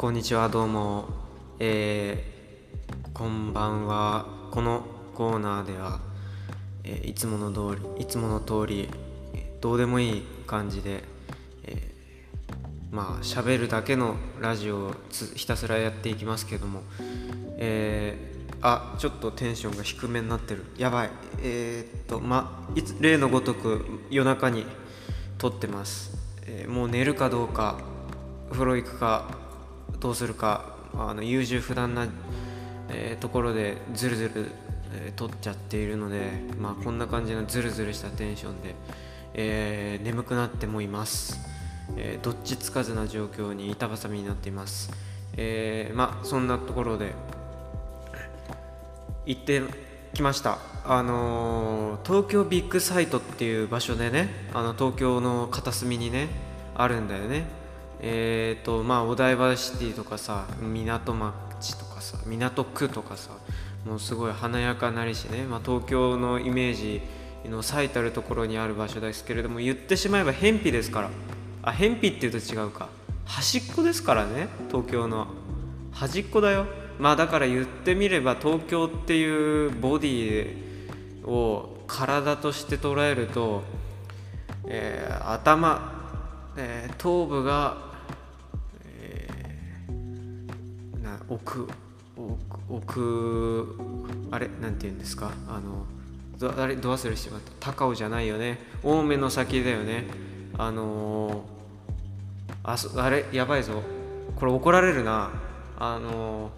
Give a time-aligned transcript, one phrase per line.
[0.00, 1.04] こんにちはどうも。
[1.58, 4.24] えー、こんばんは。
[4.50, 4.82] この
[5.14, 6.00] コーナーでは、
[6.84, 8.88] えーいつもの通りいつもの通り
[9.60, 11.04] どうでもいい感じで、
[11.64, 14.94] えーまあ喋るだけのラジオを
[15.36, 16.80] ひたすらやっていきますけども
[17.58, 20.64] えーあちょっとテンションが低めになってる。
[20.78, 21.10] やばい。
[21.42, 24.64] えーっとまあ例のごとく夜中に
[25.36, 27.78] 撮ってます、えーもう寝るかどうか
[28.50, 29.38] 風呂行くか
[30.00, 32.08] どうするかあの優柔不断な、
[32.88, 34.46] えーところでズルズル、
[34.94, 38.74] えー撮っちゃっているので、まあ、こんな感じのズルズルしたテンションで、
[39.34, 41.38] えー眠くなってもいます、
[41.96, 44.90] えどっちつかずな状況に板挟みになっています、
[45.36, 47.12] えまあそんなところで
[49.26, 49.62] 行って
[50.14, 50.58] きました。
[50.84, 56.28] あのー東京ビッグサイトっていう場所でねあの東京の片隅にね
[56.74, 57.59] あるんだよね。
[58.02, 63.30] えっ、とまあお台場シティとかさ港町とかさ港区とかさ
[63.84, 67.00] もうすごい華やかなりしね、まあ、東京のイメージ
[67.48, 71.10] の最たるところにある場所ですけれども言ってしまえば偏僻ですから。
[71.62, 72.88] あ偏僻っていうと違うか。
[73.24, 75.26] 端っこですからね東京の。
[75.92, 76.66] 端っこだよ。
[76.98, 83.62] まあだから言ってみれば東京っていうボディを体として捉えると、
[84.66, 86.12] えー頭、
[86.56, 91.68] えー頭部が、ーな奥
[92.16, 93.76] 奥奥
[94.30, 95.30] あれなんて言うんですか？
[95.48, 95.86] あの
[96.38, 97.72] どあれど忘れしてまった。
[97.72, 98.58] 高尾じゃないよね。
[98.84, 100.04] 青梅の先だよね。
[100.58, 101.34] あのー
[102.62, 103.82] あそあれやばいぞ。
[104.36, 105.30] これ怒られるな。
[105.78, 106.50] あの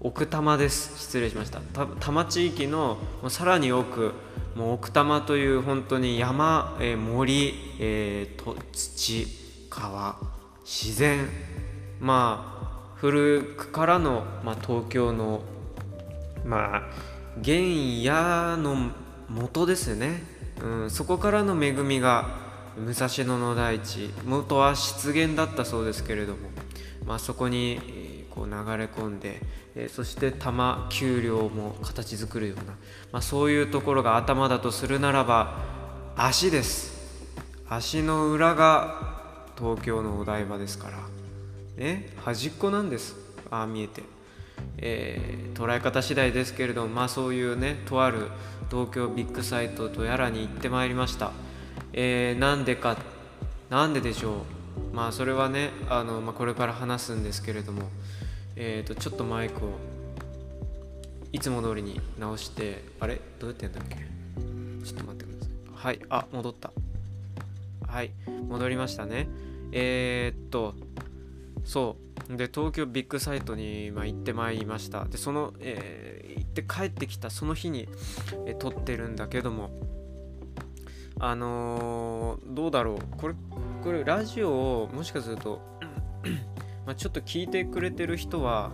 [0.00, 0.98] 奥多摩です。
[0.98, 1.60] 失礼しました。
[1.60, 4.12] た多摩地域のもうさらに奥
[4.54, 9.26] もう奥多摩という本当に山、えー森、えーと土
[9.70, 10.16] 川
[10.64, 11.26] 自然。
[12.00, 15.42] まあ古くからの、まあ、東京の
[16.44, 16.82] まあ
[17.44, 18.90] 原野の
[19.28, 20.22] 元ですね、
[20.62, 22.28] うん、そこからの恵みが
[22.76, 26.48] 武蔵野の大地元は湿原だったそうですけれども、
[27.06, 29.40] まあ、そこにこう流れ込んで、
[29.74, 32.62] えそして多摩丘陵も形作るような、
[33.12, 35.58] まあ、そういうところが頭だとするならば
[36.16, 36.96] 足です。
[37.68, 41.17] 足の裏が東京のお台場ですから。
[41.78, 43.16] ね端っこなんです。
[43.50, 44.02] ああ見えて、
[44.78, 48.28] えー捉え方次第ですけれどもまあそういうねとある
[48.70, 51.32] 東京ビッグサイトとやらに行ってまいりました、
[51.92, 52.96] えーなんでか
[53.70, 54.44] なんででしょ
[54.92, 54.94] う。
[54.94, 57.82] まあそれはねあの、まあ、これから話すんですけれども
[58.56, 59.70] えー、とちょっとマイクを
[61.32, 63.20] いつも通りに直してあれ？
[63.38, 63.96] どうやってやんだっけ？
[63.96, 65.54] ちょっと待ってください。
[65.74, 66.00] はい。
[66.08, 66.72] あ戻った。
[67.86, 68.10] はい。
[68.48, 69.28] 戻りましたね。
[69.70, 70.74] えー、っと
[71.68, 71.96] そ
[72.30, 72.36] う。
[72.36, 75.04] で東京ビッグサイトに、ま、行ってまいりました。
[75.04, 77.88] でその、えー行って帰ってきたその日に、
[78.46, 79.70] えー撮ってるんだけども
[81.20, 82.98] あのーどうだろう。
[83.18, 83.34] これ
[83.84, 85.60] これラジオをもしかすると
[86.86, 88.70] まあちょっと聞いてくれてる人は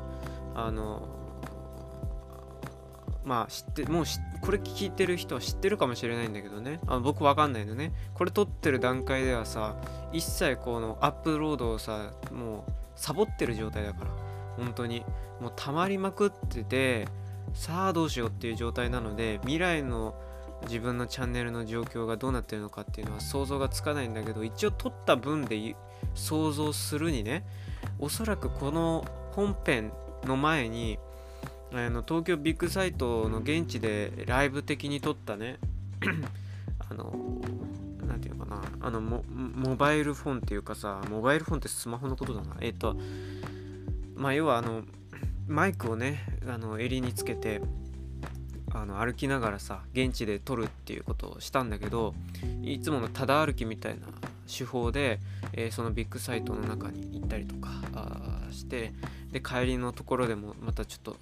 [0.55, 1.09] あの
[3.25, 4.05] まあ知ってもう
[4.41, 6.79] これ聞いてる人は知ってるかもしれないんだけどね。
[6.87, 7.93] あの僕わかんないのね。
[8.15, 9.75] これ撮ってる段階ではさ
[10.13, 14.11] 一切このアップロードをさもうサボってる状態だから。
[14.57, 15.05] 本当に。
[15.41, 17.09] もう溜まりまくってて
[17.53, 20.15] さあどうしようっていう状態なので未来の
[20.67, 25.77] 自分のチャンネルの状況がどうなってるのかっていうのは想像がつかないんだけど一応撮った分で
[26.15, 27.45] 想像するにね
[27.99, 29.93] おそらくこの本編
[30.25, 30.99] の前に
[31.73, 35.59] あの東京ビッグサイトの現地でライブ的に撮ったね
[36.89, 37.13] あの
[38.45, 38.63] かな。
[38.81, 42.57] あのモバイルフォンっていうかさモバイルフォンってスマホのことだな。
[42.61, 42.97] えっ、と
[44.15, 44.83] まあ要はあの
[45.47, 47.61] マイクをねあの襟につけて
[48.73, 52.15] あの歩きながらさ現地で撮るっていうことをしたんだけど
[52.63, 54.07] いつものただ歩きみたいな
[54.47, 55.21] 手法で、
[55.53, 57.71] えーそのビッグサイトの中に行ったりとか
[58.51, 58.93] して
[59.33, 61.17] で帰りのところでもまたちょっと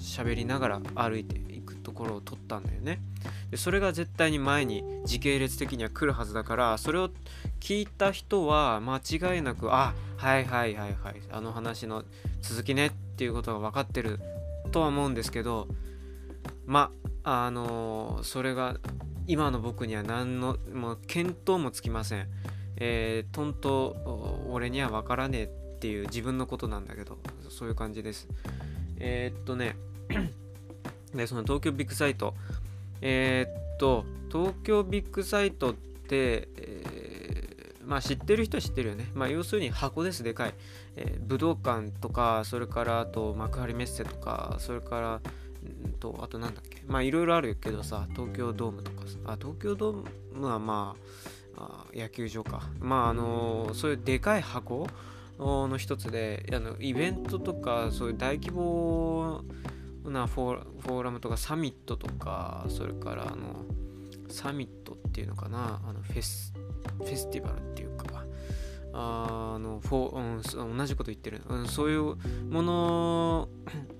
[0.00, 3.00] 喋りながら歩いていくところを撮ったんだよね。
[3.50, 7.10] でそれが絶対に前に時系列的には来るはずだからそれを
[7.60, 12.04] 聞いた人は間違いなくあはいはいはいはいあの話の
[12.40, 14.20] 続きねっていうことが分かってる
[14.72, 15.68] とは思うんですけど
[16.66, 16.90] ま
[17.22, 18.76] ああのそれが
[19.26, 22.28] 今の僕には何のもう見当もつきません。
[22.76, 27.18] えー、とんと俺には分からねえっていう自分のことなんだけど
[27.48, 28.28] そういう感じです。
[28.98, 29.76] えー、っとね
[31.14, 32.34] でその東京ビッグサイト
[33.00, 37.46] えー、っと東京ビッグサイトって、えー
[37.86, 39.10] まあ知ってる人は知ってるよね。
[39.14, 40.54] まあ要するに箱です、でかい。
[40.96, 46.82] えー、武道館とか、それからあと幕張メッセとか、それから、んと、あとなんだっけ。
[46.86, 50.04] まあいろいろあるけどさ、東京ドームとかさ、あ、東京ドー
[50.34, 50.96] ムはま
[51.56, 52.68] あ、あ野球場か。
[52.80, 54.88] まああの、そういうでかい箱
[55.38, 59.44] の一つで、あのイベントとか、そういう大規模
[60.10, 63.64] なフォーラムとかサミットとか、それからあの、
[64.28, 66.52] サミットっていうのかな、あのフェス
[66.98, 68.06] フェスティバルっていうか
[68.98, 72.16] あのフォー、うん、同じこと言ってる、うん、そういう
[72.50, 73.48] もの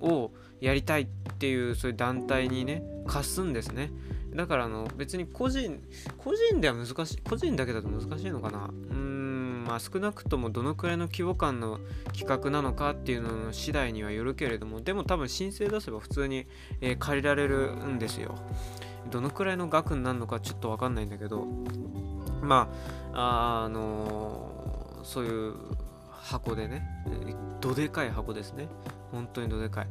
[0.01, 1.07] を やりたいっ
[1.37, 3.91] ていうそういう団体にね貸すんですね。
[4.33, 5.81] だからあの別に個人
[6.17, 8.69] 個人では難しい個人だけだと難しいのかな。
[8.89, 9.16] うん
[9.67, 11.79] まあ少なくともどのくらいの規模感の
[12.17, 16.47] 企画なのかっていうのの次第にはよるけれどもでも多分申請出せば普通に、
[16.79, 18.35] えー、借りられるんですよ。
[19.11, 21.45] どのくらいの額になるのかちょっと分かんないんだけど
[22.41, 22.69] ま
[23.13, 25.53] ああのそういう
[26.09, 26.87] 箱でね
[27.61, 28.67] どでかい箱ですね。
[29.11, 29.87] 本当にどでかい。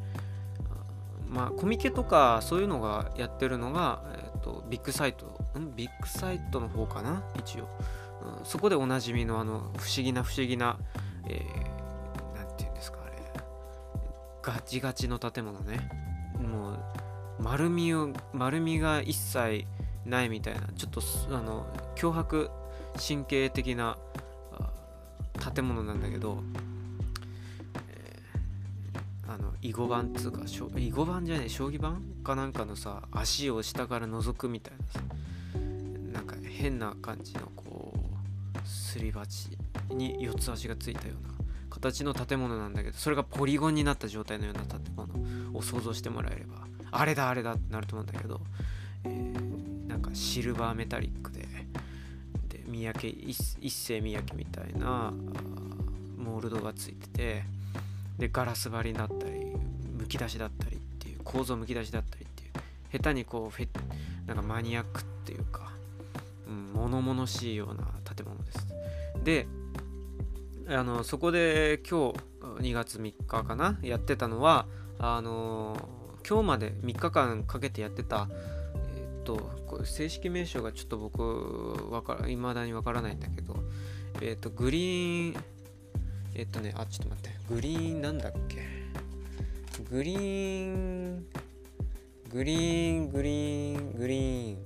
[1.29, 5.27] まあコミケとかそういうのがやってるのが、えーと、ビッグサイト。
[5.59, 5.75] ん？
[5.75, 7.25] ビッグサイトの方かな？
[7.39, 7.69] 一応、
[8.45, 10.79] そこでおなじみのあの不思議な不思議な、
[11.29, 11.45] えー、て
[12.59, 13.17] 言うんですかあれ。
[14.43, 15.91] ガチガチの建物ね。
[16.39, 16.79] もう
[17.43, 19.67] 丸みを丸みが一切
[20.05, 21.01] ないみたいなちょっと
[21.31, 22.51] あの脅迫
[22.97, 23.99] 神経的な
[25.55, 26.43] 建物なんだけど、
[27.91, 30.43] えー、あの囲碁盤っつうか
[30.77, 35.01] 囲碁盤じゃねえ将棋盤かなんかのさ足を下から覗くみたいなさ
[36.13, 37.66] なんか変な感じのこう
[38.97, 39.51] すり鉢
[39.91, 41.35] に四つ足がついたような
[41.69, 48.41] 形の建物なんだけどそれがポリゴンになった状態のような建物を想像してもらえればあれだあれだってなると思うんだけど、
[49.05, 51.41] えー、なんかシルバーメタリックで
[52.49, 55.13] で三宅一世三宅みたいな
[56.17, 57.45] モールドがついてて
[58.19, 59.53] でガラス張りだったり
[59.93, 62.53] むき出しだったりっていう構造むき出しだったりっていう
[62.93, 63.69] 下手にこうフェ
[64.27, 65.71] なんかマニアックっていうか、
[66.49, 67.86] うん、物々しいような
[69.27, 69.49] で
[70.69, 74.67] あのそこで今日2月3日かなやってたのは
[75.01, 75.77] あの
[76.29, 78.29] 今日まで3日間かけてやってた、
[78.97, 79.53] えっ、と、
[79.85, 83.55] 正式名称がちょっと僕、わから、未だにわからないんだけど、
[84.21, 85.45] えっ、と、グリーン、
[86.35, 88.59] えっ、とね、あ、ちょっと待って、グリーンなんだっけ？
[89.89, 91.27] グリーン、
[92.29, 94.65] グリーン、グリーン、グリーン、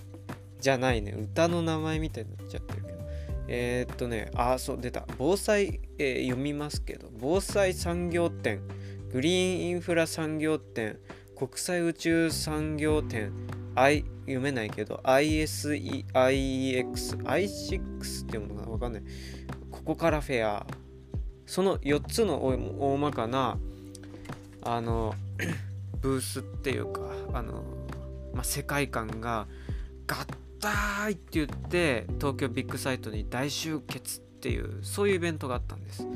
[0.61, 2.90] じゃないね、歌の名前みたいになっちゃってる。
[3.53, 5.05] えー、っとね、あ、そう、出た。
[5.19, 8.61] 防災、えー、読みますけど、防災産業展、
[9.13, 11.01] グリーンインフラ産業展、
[11.37, 13.33] 国際宇宙産業展
[13.75, 16.05] I 読めないけど ISEIX
[17.25, 19.03] I6 っていうものがわかんない。
[19.71, 20.67] ここからフェア。
[21.47, 23.59] その4つの大まかな
[24.63, 25.15] あの
[26.01, 27.01] ブースっていうか
[27.33, 27.65] あの、
[28.33, 29.49] まあ、世界観が
[30.07, 36.07] 合体って言って東京ビッグサイトに大集結っていうそういうイベントがあったんです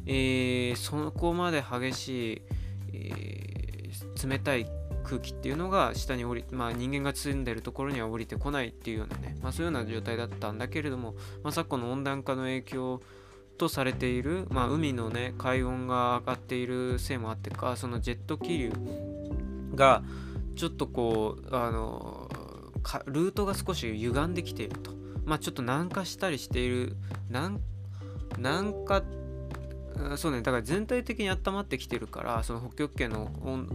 [0.07, 2.43] えー、そこまで激しい、
[2.93, 4.67] えー、冷たい
[5.05, 13.03] 空気っていうのが下に降り、まあ、人間が住んでるところには降りてこないっていうようなね、まあ、そういうような状態だったんだけれども、まあ、昨今の温暖化の影響
[13.59, 18.73] とされている、まあ、海のね海温が上がっているせいもあってかそのジェット気流
[19.75, 20.03] が
[20.57, 22.31] ちょっとこうあの
[23.07, 24.93] ルートが少し歪んできていると。
[25.25, 26.97] まあちょっと南下したりしている
[27.29, 27.61] 南
[28.39, 29.05] 南下
[30.17, 33.31] そうねだから全体的に温まってきてるからその北極圏の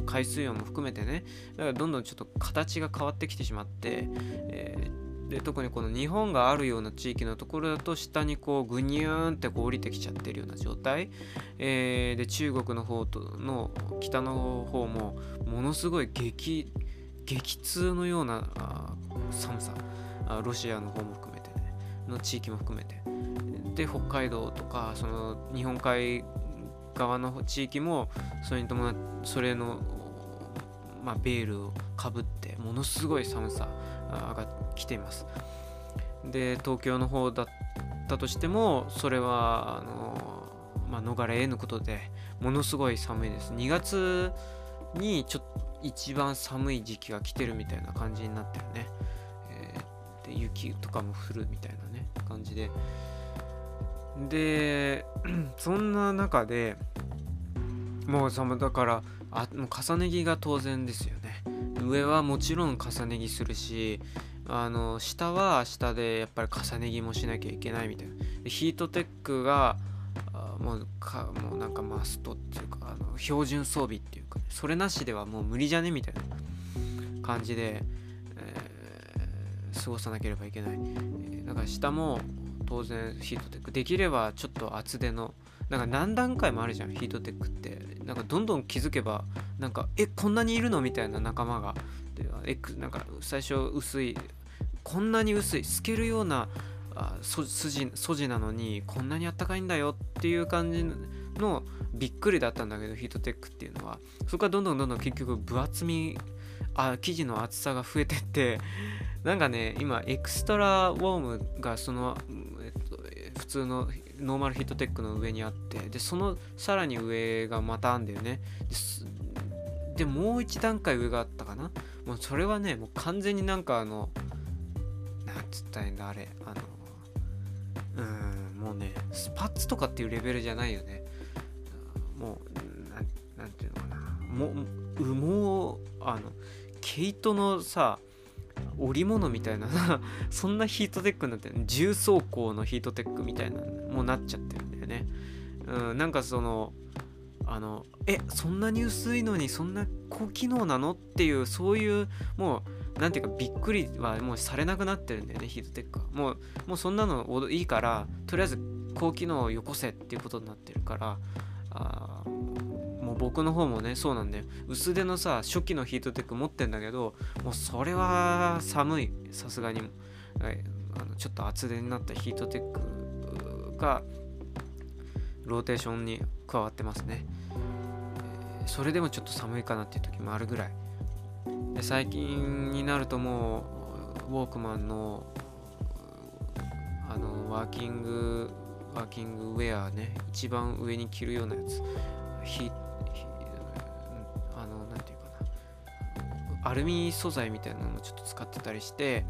[0.06, 1.24] 海水温も含めてね
[1.56, 4.10] だからどんどんちょっと形が変わってきてしまって、
[4.50, 11.10] えーで特にこの日本があるような地域のところだと下にこうグニューンってこう降りてきちゃってるような状態、
[11.60, 16.72] えー、で中国の方との北の方もものすごい激
[17.26, 18.48] 激痛のような
[19.32, 19.74] 寒さ。
[20.44, 21.74] ロシアの方も含めてね。
[22.08, 23.02] の地域も含めて。
[23.76, 26.24] で北海道とかその日本海
[26.96, 28.10] 側の地域も
[28.44, 29.80] それに伴ってそれの、
[31.04, 33.68] まあ、ベールをかぶってものすごい寒さ。
[34.08, 35.26] が来ています。
[36.26, 37.46] で東京の方だっ
[38.08, 40.44] たとしてもそれはあの、
[40.90, 42.00] まあ、逃れ得ぬことで
[42.42, 43.54] ものすごい寒いです。
[43.54, 44.32] 2月
[44.96, 48.88] にちょっと一番寒い時期が来てるみたいな感じになってるね、
[49.52, 52.72] えー、で雪とかも降るみたいなね感じで。
[54.30, 55.06] で
[55.58, 56.76] そんな中で
[58.08, 61.17] もう寒だからあもう重ね着が当然ですよ
[61.88, 64.00] 上はもちろん重ね着するし
[64.48, 68.14] あの下は下でやっぱり重ね着もしなきゃいけないみたいな。
[68.46, 69.78] ヒートテックが
[70.60, 76.22] もうかもうなんかマストっていうかあの標準装備っていうか、それなしではもう無理じゃねみたいな
[77.22, 77.84] 感じで、
[78.38, 80.80] えー、過ごさなければいけない、
[81.32, 82.20] えだから下も
[82.66, 83.72] 当然ヒートテック。
[83.72, 85.34] できればちょっと厚手の
[85.70, 87.98] なんか何段階もあるじゃんヒートテックって。
[88.08, 89.26] なんかどんどん気づけば
[89.60, 91.76] なんかえこんなにいるのみたいな仲間が。
[92.16, 94.18] でなんか最初薄い
[94.82, 96.48] こんなに薄い透けるような
[96.96, 100.84] あ筋筋なのにこんなにあったかいんだよっていう感じ
[101.36, 104.00] のびっくりだったんだけどヒートテックっていうのは。
[104.26, 106.18] そこからどんどんどんどん結局分厚み
[106.74, 108.60] あ生地の厚さが増えてって。
[109.24, 112.18] なんかね今エクストラウォームがその、
[112.64, 112.98] えっと、
[113.40, 118.40] 普通のノーマルヒートテックの上にあってでそのさらに上がまたあんだよね。
[119.96, 121.72] でもう一段階上があったかな。
[122.06, 124.10] もうそれはねもう完全になんかあの
[125.26, 126.28] なんつったらいいんだあれ。
[126.46, 126.56] あの
[127.98, 131.04] うーんもうねスパッツとかっていうレベルじゃないよね。
[132.18, 133.96] もうなんなんていうのかな。
[134.28, 134.54] も
[134.98, 136.32] 羽毛あの
[136.82, 138.00] 毛糸のさ
[138.78, 139.68] 織物みたいな
[140.30, 145.06] そんなヒートテックになってる重装甲のヒートテックみたいなもうなっちゃってるんだよね。
[145.68, 146.74] うんなんかその
[147.46, 150.92] あのえそんなに薄いのにそんな高機能なの？
[150.92, 152.64] っていうそういうも
[152.98, 156.06] うなんていうかびっくりはもうされなくなってるんだよねヒートテックは。
[156.12, 158.60] もうもうそんなのいいからとりあえず
[158.96, 161.18] 高機能をよこせっていうことになってるから
[161.72, 162.24] あ
[163.18, 164.44] 僕の方もねそうなんだよ。
[164.68, 169.12] 薄手のさ初期のヒートテック持ってんだけどもうそれは寒い。
[169.32, 169.82] さすがに、
[170.40, 170.64] はい、
[171.00, 174.02] あのちょっと厚手になったヒートテックが
[175.46, 177.26] ローテーションに加わってますね、
[178.66, 180.72] それでもちょっと寒いかなっていう時もあるぐらい。
[181.74, 183.66] で最近になるとも
[184.30, 185.24] うウォークマンの
[187.10, 188.50] あのワーキング
[188.96, 191.82] ワーキングウェアね一番上に着るようなやつ。
[192.44, 192.72] ヒ
[196.78, 199.26] ルミ素材みたいなのもちょっと使ってたりして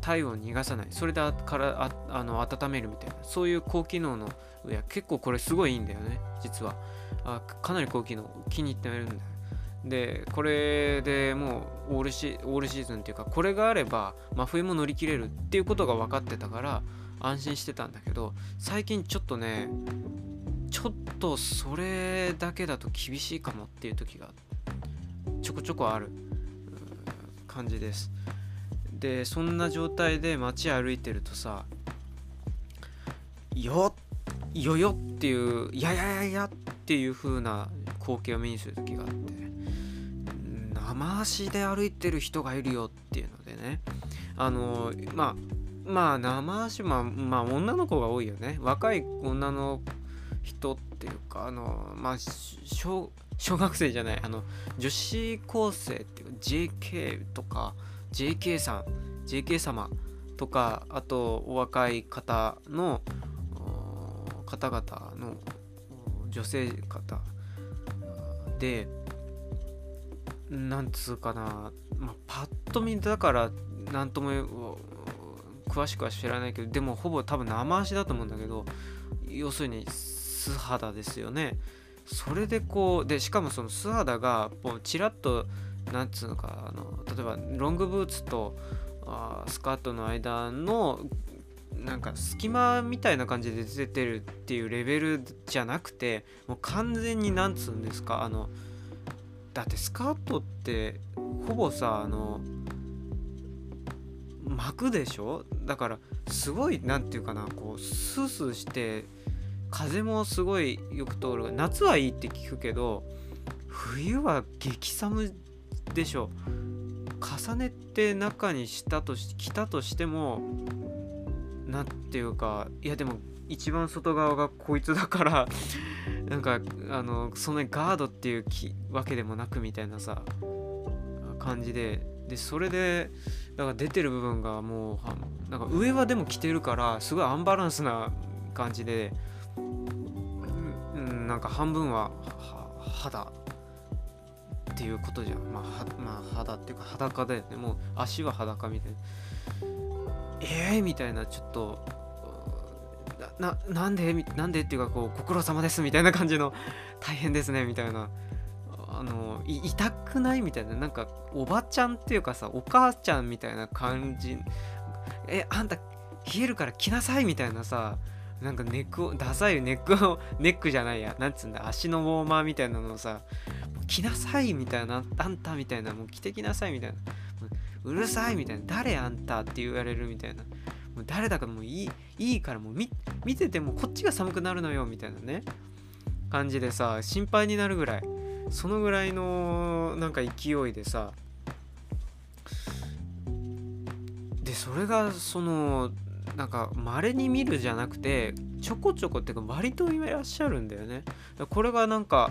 [0.00, 0.86] 体温逃がさない。
[0.90, 3.16] それでからああの温めるみたいな。
[3.22, 4.28] そういう高機能の
[4.64, 6.74] ウェア結構これすごいいいんだよね実は。
[7.24, 9.20] あかなり高機能気に入ってるんだよ。
[9.84, 16.82] でこれでもうオールシオールシーズンっていうかこれがあれば真冬も乗り切れるっていうことが分かってたから
[17.20, 19.68] 安心してたんだけど最近ちょっとね
[20.70, 24.28] ちょっとそれだけだと厳しいかもっていう時が
[25.42, 26.10] ちょこちょこある。
[27.58, 28.12] 感じです。
[28.92, 31.64] でそんな状態で街歩いてるとさ
[33.52, 33.94] よ
[34.54, 36.50] よよっていうややややっ
[36.86, 37.68] ていう風な
[38.00, 39.14] 光景を目にする時があって
[40.72, 43.80] 生足で歩いてる人がいるよっていうのでね
[44.36, 48.58] あのまあまあ生足まあまあ女の子が多いよね。
[48.60, 49.80] 若い女の
[50.42, 54.44] 人っていうかあのまあ小小学生じゃないあの
[54.78, 57.74] 女子高生っていう JK とか
[58.12, 58.84] JK さん
[59.26, 59.90] JK 様
[60.36, 63.02] とかあとお若い方の
[64.46, 65.36] 方々の
[66.28, 67.20] 女性方
[68.58, 68.88] で
[70.50, 73.50] なんつうかな、まあ、パッと見だから
[73.92, 74.78] 何とも
[75.68, 78.64] 詳しくは知らないけどでもほぼ多分生足だと思うんだけど
[79.28, 81.58] 要するに素肌ですよね。
[82.06, 85.46] それでこうでしかもその素肌がもうちらっと
[85.92, 88.56] なんつうのかあの例えばロングブーツと
[89.06, 91.00] あスカートの間の
[91.76, 98.48] なんか隙間みたいな感じで出てるっていうレベルじゃなくてもう完全になんつうんですかあの
[99.54, 101.00] だってスカートって
[101.46, 102.40] ほぼさあの
[104.44, 105.44] 巻くでしょ？
[105.64, 105.98] だから
[106.28, 109.04] すごい何て言うかなこうスースーして
[109.70, 111.52] 風もすごいよく通る。
[111.52, 113.04] 夏はいいって聞くけど
[113.66, 115.34] 冬は激寒
[115.98, 116.30] でしょ
[117.20, 120.40] 重ねて中にしたとし着たとしても
[121.66, 123.14] 何ていうかいやでも
[123.48, 125.48] 一番外側がこいつだから
[126.30, 128.44] なんかあのそんなにガードっていう
[128.92, 130.22] わけでもなくみたいなさ
[131.38, 132.06] 感じで。
[132.28, 133.10] でそれで
[133.56, 135.00] だから出てる部分がも
[135.48, 138.12] うなんか上はでも着てるからすごいアンバランスな
[138.52, 139.14] 感じで、
[139.56, 139.60] う
[141.00, 142.10] ん、なんか半分は
[142.78, 143.32] 肌
[144.78, 147.56] ていうことじゃん、まあ、まあ肌っていうか裸だよね。
[147.56, 148.98] もう足は裸みたいな。
[150.40, 151.84] ええー、みたいなちょっと
[153.40, 154.12] ななんで？
[154.36, 156.52] なんでっていうかこうご苦労様ですみたいな感じの
[157.00, 158.08] 大変ですねみたいな。
[158.90, 160.74] あの痛くないみたいな。
[160.74, 164.38] なんかおばちゃんっていうかさお母ちゃんみたいな感じ。
[165.26, 165.82] えあんた冷
[166.42, 167.98] えるから来なさいみたいなさ。
[168.40, 173.22] なんかネックをダサいネックをネックじゃないやなんつうんだ足のウォーマーみたいなのをさ
[173.86, 176.96] 来なさいみたいなあんたみたいなもう来てきなさいみたいな
[177.84, 180.44] うるさいみたいな誰あんたって言われるみたいな
[180.94, 185.42] もう誰だかもういいいいからもう見ててもこっちが寒くなるのよみたいなね
[186.30, 188.02] 感じでさ心配になるぐらい
[188.50, 191.12] そのぐらいのなんか勢いでさ
[194.42, 195.90] でそれがその
[196.36, 201.04] なんか稀に見るじゃなくてちょこちょこっていうか割といらっしゃるんだよね。
[201.50, 202.30] これがなんか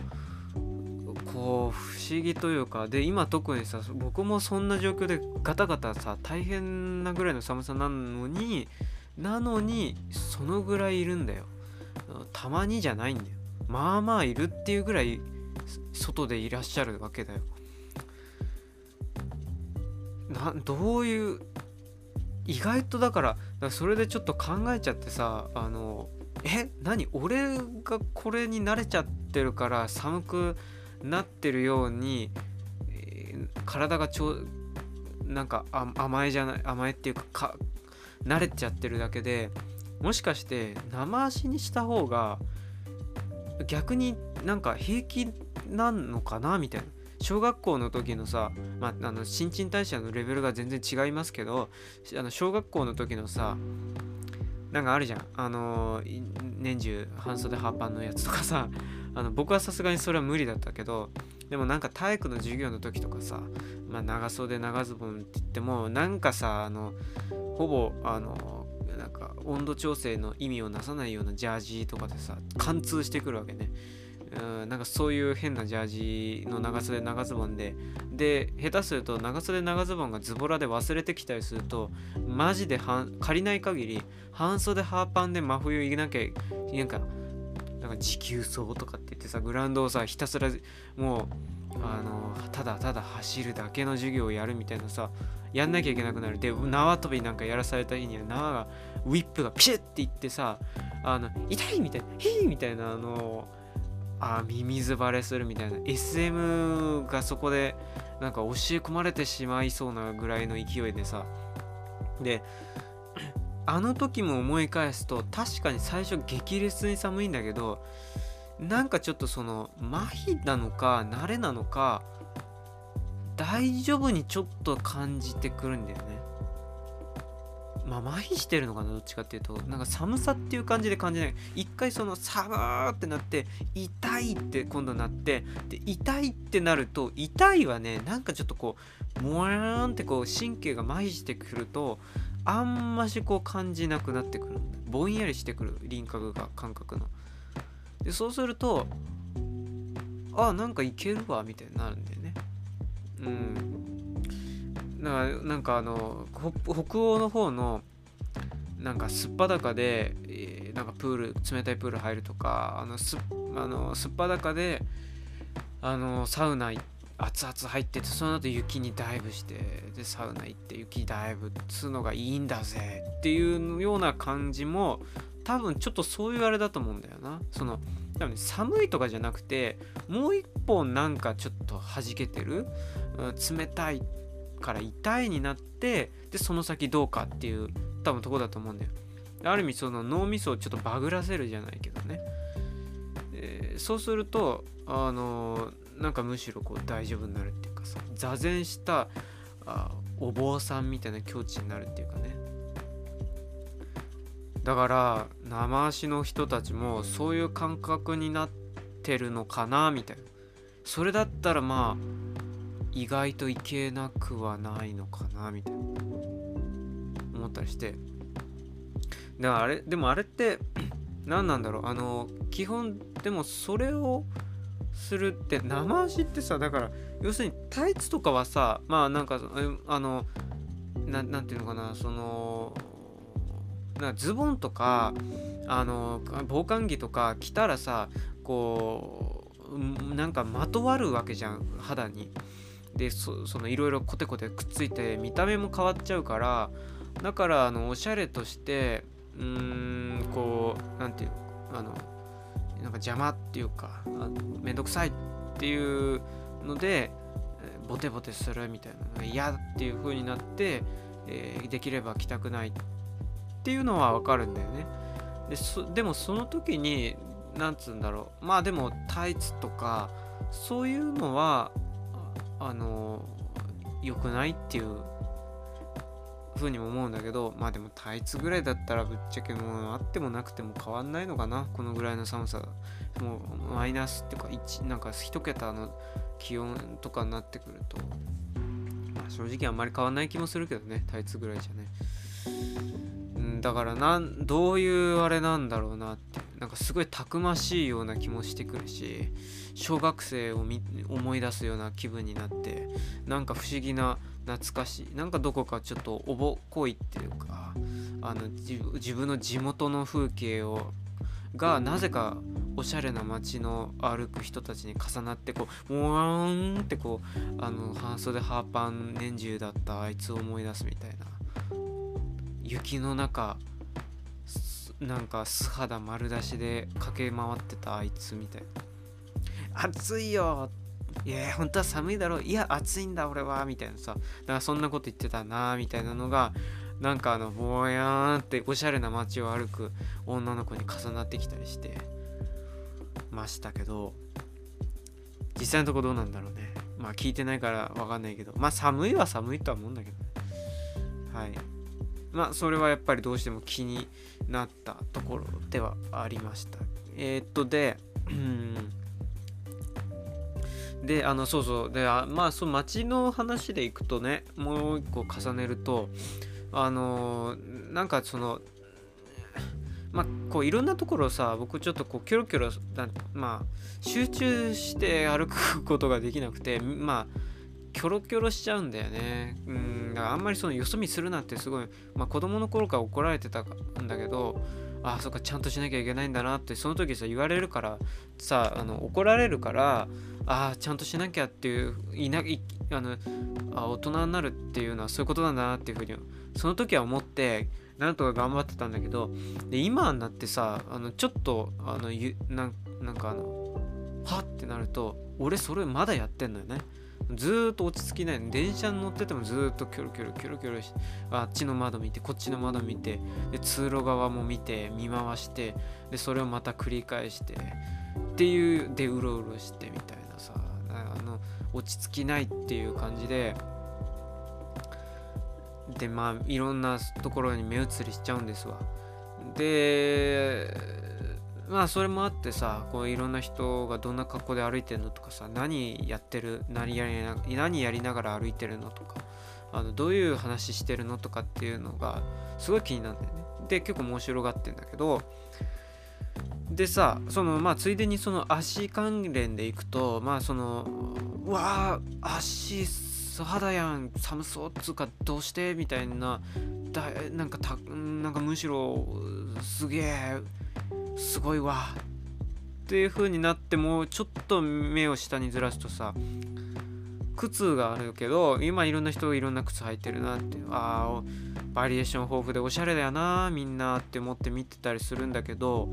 [1.34, 8.68] こう不思議というかで今特にさ僕もそんな状況でガタガタさ大変なぐらいの寒さなのに
[9.18, 11.46] なのにそのぐらいいるんだよ。
[12.32, 13.30] たまにじゃないんだよ。
[13.68, 15.20] まあまあいるっていうぐらい
[15.92, 17.42] 外でいらっしゃるわけだよ。
[20.30, 21.40] などういう
[22.48, 26.10] 意外とだからそれでちょっと考えちゃってさあの
[26.44, 27.08] え何？
[27.12, 30.56] 俺がこれに慣れちゃってるから寒く
[31.04, 32.32] なってるように、
[32.90, 34.38] えー、体がちょ
[35.26, 37.56] なんか甘えじゃない甘えっていうかか
[38.24, 39.52] 慣れちゃってるだけで
[40.02, 42.40] もしかして生足にした方が
[43.68, 45.28] 逆になんか平気
[45.70, 46.58] なのかな？
[46.60, 46.88] みたいな。
[47.20, 51.70] 小学校の時のさ、まあ、あの新陳代謝のレベルが全然違いますけど
[52.18, 53.58] あの小学校の時のさ
[54.72, 56.02] なんかあるじゃんあの
[56.58, 58.70] 年中半袖半パンのやつとかさ
[59.16, 61.10] あの僕はさすがにそれは無理だったけど
[61.50, 63.42] でもなんか体育の授業の時とかさ、
[63.90, 66.94] まあ、長袖長ズボンって言ってもなんかさあの
[67.56, 73.72] ほぼあのなんか温度調整の意味をなさないようなジャージとかでさ貫通してくるわけね。
[74.36, 77.76] うん、なんかそういう変なジャージの長袖長ズボンで。
[78.12, 81.92] で下手すると長袖長ズボンがズボラで忘れてきたりすると
[82.28, 82.80] マジで
[83.20, 86.22] 借りない限り半袖ハーパンで真冬いなきゃ
[86.76, 87.00] なんか
[87.80, 90.50] なんか持久走とかって言ってさグラウンドをさひたすら
[90.96, 91.30] も
[91.72, 95.12] うあのただただ走るだけの授業をやるみたいなさ
[95.54, 96.40] やんなきゃいけなくなる。
[96.40, 98.68] で縄跳びなんかやらされた日には縄が
[99.06, 100.60] ウィップがピシッていってさ
[101.04, 103.48] あの痛いみたいなヒーみたいなあの
[104.20, 105.78] あミミズバレするみたいな。
[105.86, 107.76] SM がそこで
[108.20, 111.26] なんか教え込まれてしまいそうなぐらいの勢いでさ。
[112.22, 112.42] で
[113.66, 117.84] あの時も思い返すと確かに最初激烈に寒いんだけど
[118.60, 122.02] なんかちょっとその麻痺なのか慣れなのか
[123.36, 126.17] 大丈夫にちょっと感じてくるんだよね。
[127.88, 129.54] まあ麻痺してるのかなどっちかっていうと。
[129.67, 131.36] なんか寒さっていう感じで感じない。
[131.56, 138.76] 一回その寒ーってなって痛いって今度なってで痛いってなると痛いはねなんかちょっとこ
[139.19, 142.00] うもやーんってこう神経が麻痺してくると
[142.43, 144.60] あんましこう感じなくなってくる。
[144.88, 145.78] ぼんやりしてくる。
[145.84, 147.06] 輪郭が感覚の。
[148.04, 148.86] でそうすると
[150.34, 152.34] あなんかいけるわみたいになるんだよね。
[153.21, 154.07] うん。
[155.00, 156.28] だからなんかあの
[156.66, 157.82] 北欧の方の
[158.80, 163.18] なんかすっぱだかで、え、なんかプール冷たいプール入るとかあのす
[163.56, 164.82] あのすっぱだかで
[165.82, 166.72] あのサウナ
[167.18, 169.56] 熱々入っててその後雪にダイブして
[169.96, 175.00] でサウナ行って雪ダイブつうのがいいんだぜっていうような感じも
[175.44, 177.40] 多分ちょっとそういうあれだと思うんだよな。
[177.52, 177.80] その
[178.20, 182.68] 多分、寒いとかじゃなくてもう一本なんかちょっと弾けてる、
[183.18, 184.02] うん、冷たい
[184.58, 187.70] から痛いになってでその先どうかっていう
[188.04, 188.91] 多分とこだと思うんだよ。
[189.43, 192.20] ある意味その脳みそをちょっとバグらせるじゃないけどね、
[193.34, 199.08] えー、そうするとあのー、なんかむしろこう大丈夫になるっていうかさ座禅した
[199.65, 202.36] あお坊さんみたいな境地になるっていうかね。
[204.63, 208.50] だから生足の人たちもそういう感覚になっ
[209.04, 210.24] てるのかなみたいな。
[210.84, 212.27] それだったらまあ
[212.98, 215.80] 意外といけなくはないのかなみたいな
[217.36, 217.94] 思ったりして
[219.40, 220.58] だからあれでもあれって
[221.24, 224.24] 何なんだろうあの基本でもそれを
[224.94, 229.40] するって生足ってさだから要するにタイツとかはさまあなんか
[229.86, 230.26] あの
[231.06, 232.74] ななんていうのかなその
[234.00, 235.14] なズボンとか
[235.68, 238.10] あの防寒着とか着たらさ
[238.44, 242.32] こうなんかまとわるわけじゃん肌に。
[242.98, 246.70] でそのいろいろコテコテくっついて見た目も変わっちゃうから
[247.22, 249.04] だからあのおしゃれとして
[249.38, 251.32] うーんこう何て言う
[251.74, 251.94] あの
[252.82, 254.02] なんか邪魔っていうか
[254.62, 255.12] めんどくさいっ
[255.58, 256.22] ていう
[256.64, 257.12] ので
[257.88, 260.84] ボテボテするみたいな嫌っていう風になって、
[261.28, 262.72] えー、できれば着たくないっ
[263.64, 264.86] ていうのはわかるんだよね。
[265.50, 265.56] で
[265.94, 267.16] でもその時に
[267.58, 270.10] なんつうんだろうまあでもタイツとか
[270.52, 271.72] そういうのは
[272.60, 273.24] あの
[274.02, 275.02] 良くないっていう
[276.56, 282.62] 風にも思うんだけどまあでもタイツぐらいだったらぶっちゃけもうあってもなくても変わんないのかなこのぐらいの寒さ。
[283.22, 283.41] も
[283.72, 285.91] うマイナスっていうか1なんか1桁の
[286.38, 287.98] 気温とかになってくると、
[289.15, 291.88] まあ、正直あんまり変わんない気もするけどねタイツぐらいじゃね。
[293.62, 299.30] だからなんどういうあれなんだろうなってなんかすごいたくましいような気もしてくるし
[299.76, 300.65] 小学生を
[301.10, 302.88] 思い出すような気分になって
[303.26, 307.74] なんか不思議な懐かしいなんかどこかちょっとおぼこいっていうか
[308.22, 310.93] あの自分の地元の風景を
[311.56, 312.38] がなぜか
[312.76, 321.26] おしゃれな街の歩く人たちに重なってこうもわーんってこうあの半袖ハーパン年中だったあいつを思い出すみたいな
[322.63, 323.58] 雪の中
[325.00, 328.64] なんか素肌丸出しで駆け回ってたあいつみたい
[329.74, 330.70] な暑いよ
[331.24, 332.44] いや本当は寒いだろう。
[332.44, 333.66] いや暑いんだ俺は。
[333.66, 336.54] みたいなさだからそんなこと言ってたなみたいなのが
[337.00, 339.92] なんかあのぼやーんっておしゃれな街を歩く
[340.26, 341.98] 女の子に重なってきたりして
[343.32, 344.14] ましたけど。
[345.60, 346.72] 実際のとこどうなんだろうね。
[347.00, 348.54] まあ聞いてないからわかんないけど。
[348.56, 350.26] まあ寒いは寒いとは思うんだけどね。
[351.34, 351.77] はい。
[352.32, 354.08] まあそれはやっぱりどうしても気に
[354.48, 356.80] なったところではありました。
[357.16, 357.98] えー、っとで
[358.30, 358.76] うん。
[361.04, 361.92] であのそうそう。
[361.92, 366.10] であまあその街の話でいくとねもう一個重ねると
[366.72, 367.56] あの
[367.92, 368.62] なんかその
[370.12, 372.72] まあこういろんなところさ僕ちょっとこうキョロキョロ
[373.34, 373.66] まあ
[374.02, 377.47] 集中して歩くことができなくてまあ
[377.98, 379.56] キョロキョロしちゃうんだよね。
[379.66, 384.62] うん、だからあんまりそのよそ見するなってすごい、まあ子供の頃から怒られてたんだけど、
[385.04, 387.98] ああ、そっか、ちゃんとしなきゃいけないんだなって、その時さ、言われるから、
[388.38, 390.08] さ、あの怒られるから、
[390.46, 393.18] ああ、ちゃんとしなきゃっていう、いないあの
[393.74, 396.16] あ大人になるっていうのはそういうことなんだなっていうふうに、
[396.56, 399.32] その時は思って、なんとか頑張ってたんだけど、
[399.70, 402.74] で今になってさ、あのちょっと、あのゆなん
[403.16, 403.82] かあの、
[404.24, 406.80] はってなると、俺それまだやってんのよね。
[407.36, 408.52] ずっと落ち着きない。
[408.52, 410.94] 電車に乗っててもずっとキョロキョロキョロキョロし
[411.32, 413.20] あっちの窓見てこっちの窓見て
[413.52, 415.76] で通路側も見て見回して
[416.10, 417.58] でそれをまた繰り返してっ
[418.36, 420.54] ていうでうろうろしてみたいなさ
[420.90, 421.40] あの
[421.74, 423.56] 落ち着きないっていう感じで
[425.98, 428.78] でまあいろんなところに目移りしちゃうんですわ。
[429.56, 430.76] で
[431.70, 439.16] まあそれもあってさこういろんな人がどんな格好で歩いてるのとかさ何やってる何やりな何やりながら歩いてるのとか
[439.74, 442.24] あのどういう話してるのとかっていうのが
[442.58, 443.44] すごい気になるんだよね。
[443.68, 445.22] で結構面白がってんだけど
[446.72, 450.88] でさそのまあついでにその足関連でいくとまあその
[451.46, 456.42] うわあ足素肌やん寒そうっつうかどうしてみたいな
[456.92, 459.06] だなんかたなんかむしろ
[459.62, 460.38] すげえ
[461.18, 461.88] すごいわ。
[461.96, 466.14] っていう風になってもうちょっと目を下にずらすとさ
[467.36, 471.24] 靴があるけど今いろんな人いろんな靴履いてるなってああ
[471.74, 475.90] バリエーション豊富でおしゃれだよなみんなって思って見てたりするんだけど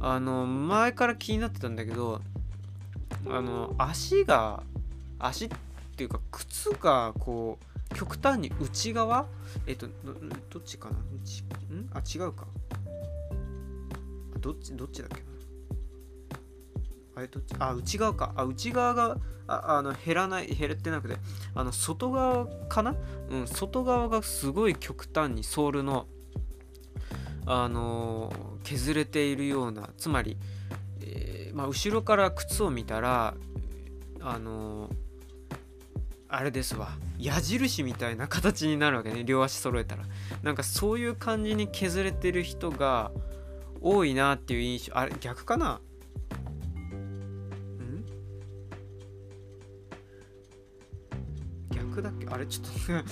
[0.00, 2.20] あの前から気になってたんだけど
[3.28, 4.64] あの足が
[5.20, 5.48] 足っ
[5.96, 7.58] ていうか靴がこ
[7.92, 9.26] う極端に内側？
[9.66, 9.86] えっと
[10.50, 10.96] どっちかな？
[11.14, 11.42] 内
[11.72, 11.88] ん？
[11.94, 12.46] あ違うか。
[14.42, 15.22] どっちどっちだっけ？
[17.14, 17.54] あれどっち？
[17.58, 18.32] あ内側か。
[18.36, 21.16] あ内側がああの減らない減ってなくて。
[21.54, 22.94] あの外側かな？
[23.30, 26.06] うん外側がすごい極端にソールの
[27.44, 29.90] あの、削れているような。
[29.96, 30.36] つまり、
[31.00, 33.34] えー、まあ、後ろから靴を見たら
[34.20, 34.88] あの、
[36.28, 36.96] あれですわ。
[37.18, 39.24] 矢印みたいな形になるわけね。
[39.24, 40.04] 両足揃えたら。
[40.42, 43.10] なんかそういう感じに削れてる人が
[43.82, 45.72] 多いなっていう印象あれ逆かな？
[45.72, 45.80] ん？
[51.70, 52.26] 逆だっけ？
[52.28, 53.04] あれちょっ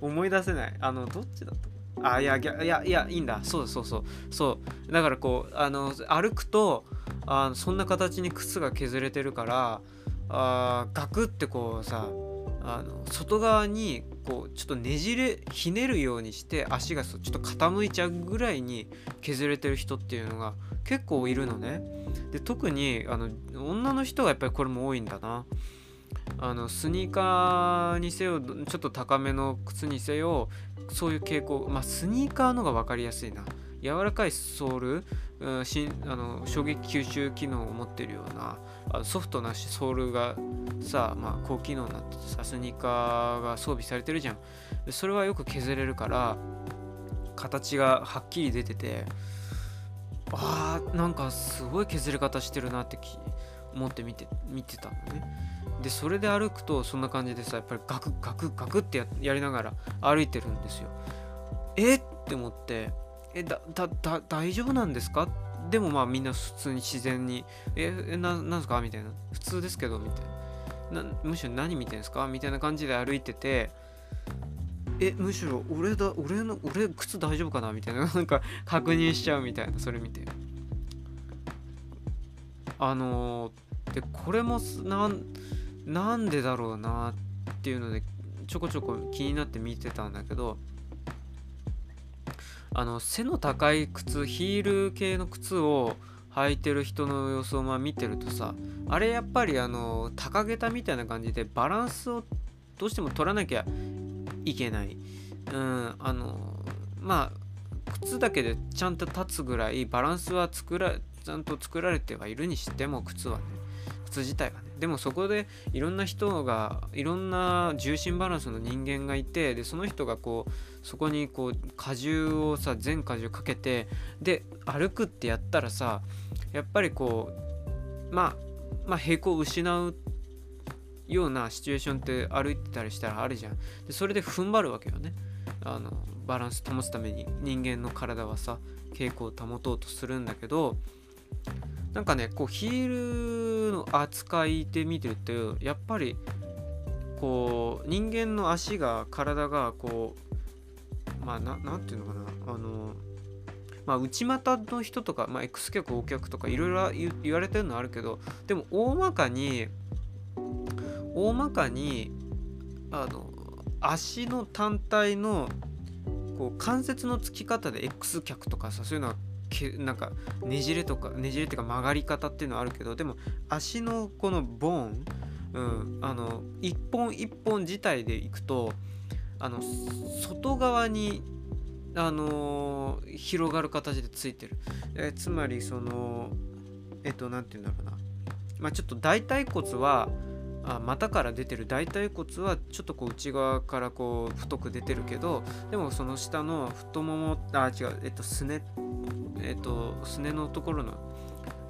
[0.06, 0.74] 思い出せない。
[0.80, 1.58] あのどっちだっ
[2.02, 2.14] た？
[2.14, 3.40] あいやいやいやいいんだ。
[3.42, 4.04] そうそうそう
[4.34, 4.92] そう。
[4.92, 6.84] だからこうあの歩くと
[7.26, 9.80] あそんな形に靴が削れてるから
[10.28, 12.08] あガクってこうさ
[12.70, 18.88] あの外側にこうちょっとねじれひねるようにして足がちょっと傾いちゃうぐらいに
[19.22, 20.52] 削れてる人っていうのが
[20.84, 21.80] 結構いるのね。
[22.30, 25.46] で特にあの女の人がやっぱりこれも多いんだな。
[26.38, 30.50] あのスニーカーにせよちょっと高めの靴にせよ
[30.90, 33.44] そういう傾向まあスニーカーのが分かりやすいな。
[33.80, 35.04] 柔らかいソール、
[35.40, 38.58] うん、しあの衝撃吸収機能を持ってるような
[38.90, 40.34] あソフトなしソールが
[40.80, 44.36] さ、まあ、高機能になっててさスニーカーが装備されてるじゃん。
[44.86, 46.36] でそれはよく削れるから
[47.36, 49.04] 形がはっきり出てて
[50.32, 52.98] あーなんかすごい削れ方してるなって
[53.74, 55.24] 思って見て見てたのね。
[55.82, 60.88] でそれで歩くとそんな感じでさやっぱりガクガクガクってやりながら歩いてるんですよ。
[61.76, 61.94] え？
[61.94, 62.90] って思って
[63.34, 65.28] えだだだ大丈夫なんですか？
[65.70, 67.44] でもまあみんな普通に自然に
[67.76, 68.80] ええななんすか？
[68.80, 70.24] みたいな普通ですけどみたい
[70.94, 72.26] ななむしろ何見てんすか？
[72.26, 73.70] みたいな感じで歩いてて
[75.00, 77.72] えむしろ俺だ俺の俺靴大丈夫かな？
[77.72, 78.06] みたいな。
[78.06, 79.78] なんか確認しちゃうみたいな。
[79.78, 80.22] それ見て。
[82.80, 85.24] あのー、でこれもなん
[85.84, 87.12] なんでだろうな
[87.50, 88.02] っていうので
[88.46, 90.58] ちょこちょこ気になって見てたんだけど
[92.74, 95.96] あの背の高い靴ヒール系の靴を
[96.34, 98.54] 履いてる人の様子をまあ見てるとさ
[98.88, 102.24] あれやっぱりあの高げたみたいな感じでバランスを
[102.78, 103.64] どうしても取らなきゃ
[104.44, 104.96] いけない。
[105.52, 106.38] うん、あの
[107.00, 113.44] まあ靴だけでちゃんと立つぐらいバランスは作らちゃんと作られてはいるにしても靴はね
[114.06, 123.88] 靴自体がねでもそこでいろんな人がいろんな重心バランスの人間がいてでその人がこうそこにこう荷重をさ全荷重かけて
[124.22, 126.00] で歩くってやったらさ
[126.50, 127.30] やっぱりこ
[128.10, 128.36] うまあ
[128.86, 129.94] まあ平行を失う
[131.06, 133.58] ようなシチュエーションって歩いてたりしたらあるじゃん。
[133.86, 135.12] でそれで踏ん張るわけよね。
[135.62, 135.92] あの
[136.26, 138.56] バランス保つために人間の体はさ
[138.94, 140.78] 傾向を保とうとするんだけど
[141.92, 146.16] なんかねこうヒールの扱いで見てるとやっぱり
[147.20, 150.27] こう人間の足が体がこう
[151.28, 152.54] まあななんていうのかな。
[152.54, 152.94] あの
[153.84, 159.68] まあ内股の人とか、まあ、X 脚 O 脚とかいろいろ言われてるのあるけどでも大まかに
[161.14, 162.10] 大まかに
[162.90, 163.30] あの
[163.80, 165.50] 足の単体の
[166.38, 169.16] こう関節のつき方で X 脚とかさそういうのは
[169.50, 170.12] けなんか
[170.42, 173.16] ねじれとかねじれっていうか曲がり方っていうのはあるけどでも
[173.50, 175.04] 足のこのボーン、
[175.52, 178.72] うん、あの一本一本自体でいくと
[179.40, 179.60] あの
[180.22, 181.22] 外側に
[181.94, 184.56] あのー、広がる形でついてる、
[184.94, 186.30] えつまりその
[187.04, 187.98] えっと何て言うんだろうな。
[188.58, 190.08] まあちょっと大腿骨は
[190.64, 198.62] あ股から出てる大腿骨はちょっとこう内側からこう太く出てるけどでもその下の太ももあ違うえっとすね
[199.40, 200.94] えっとすねのところの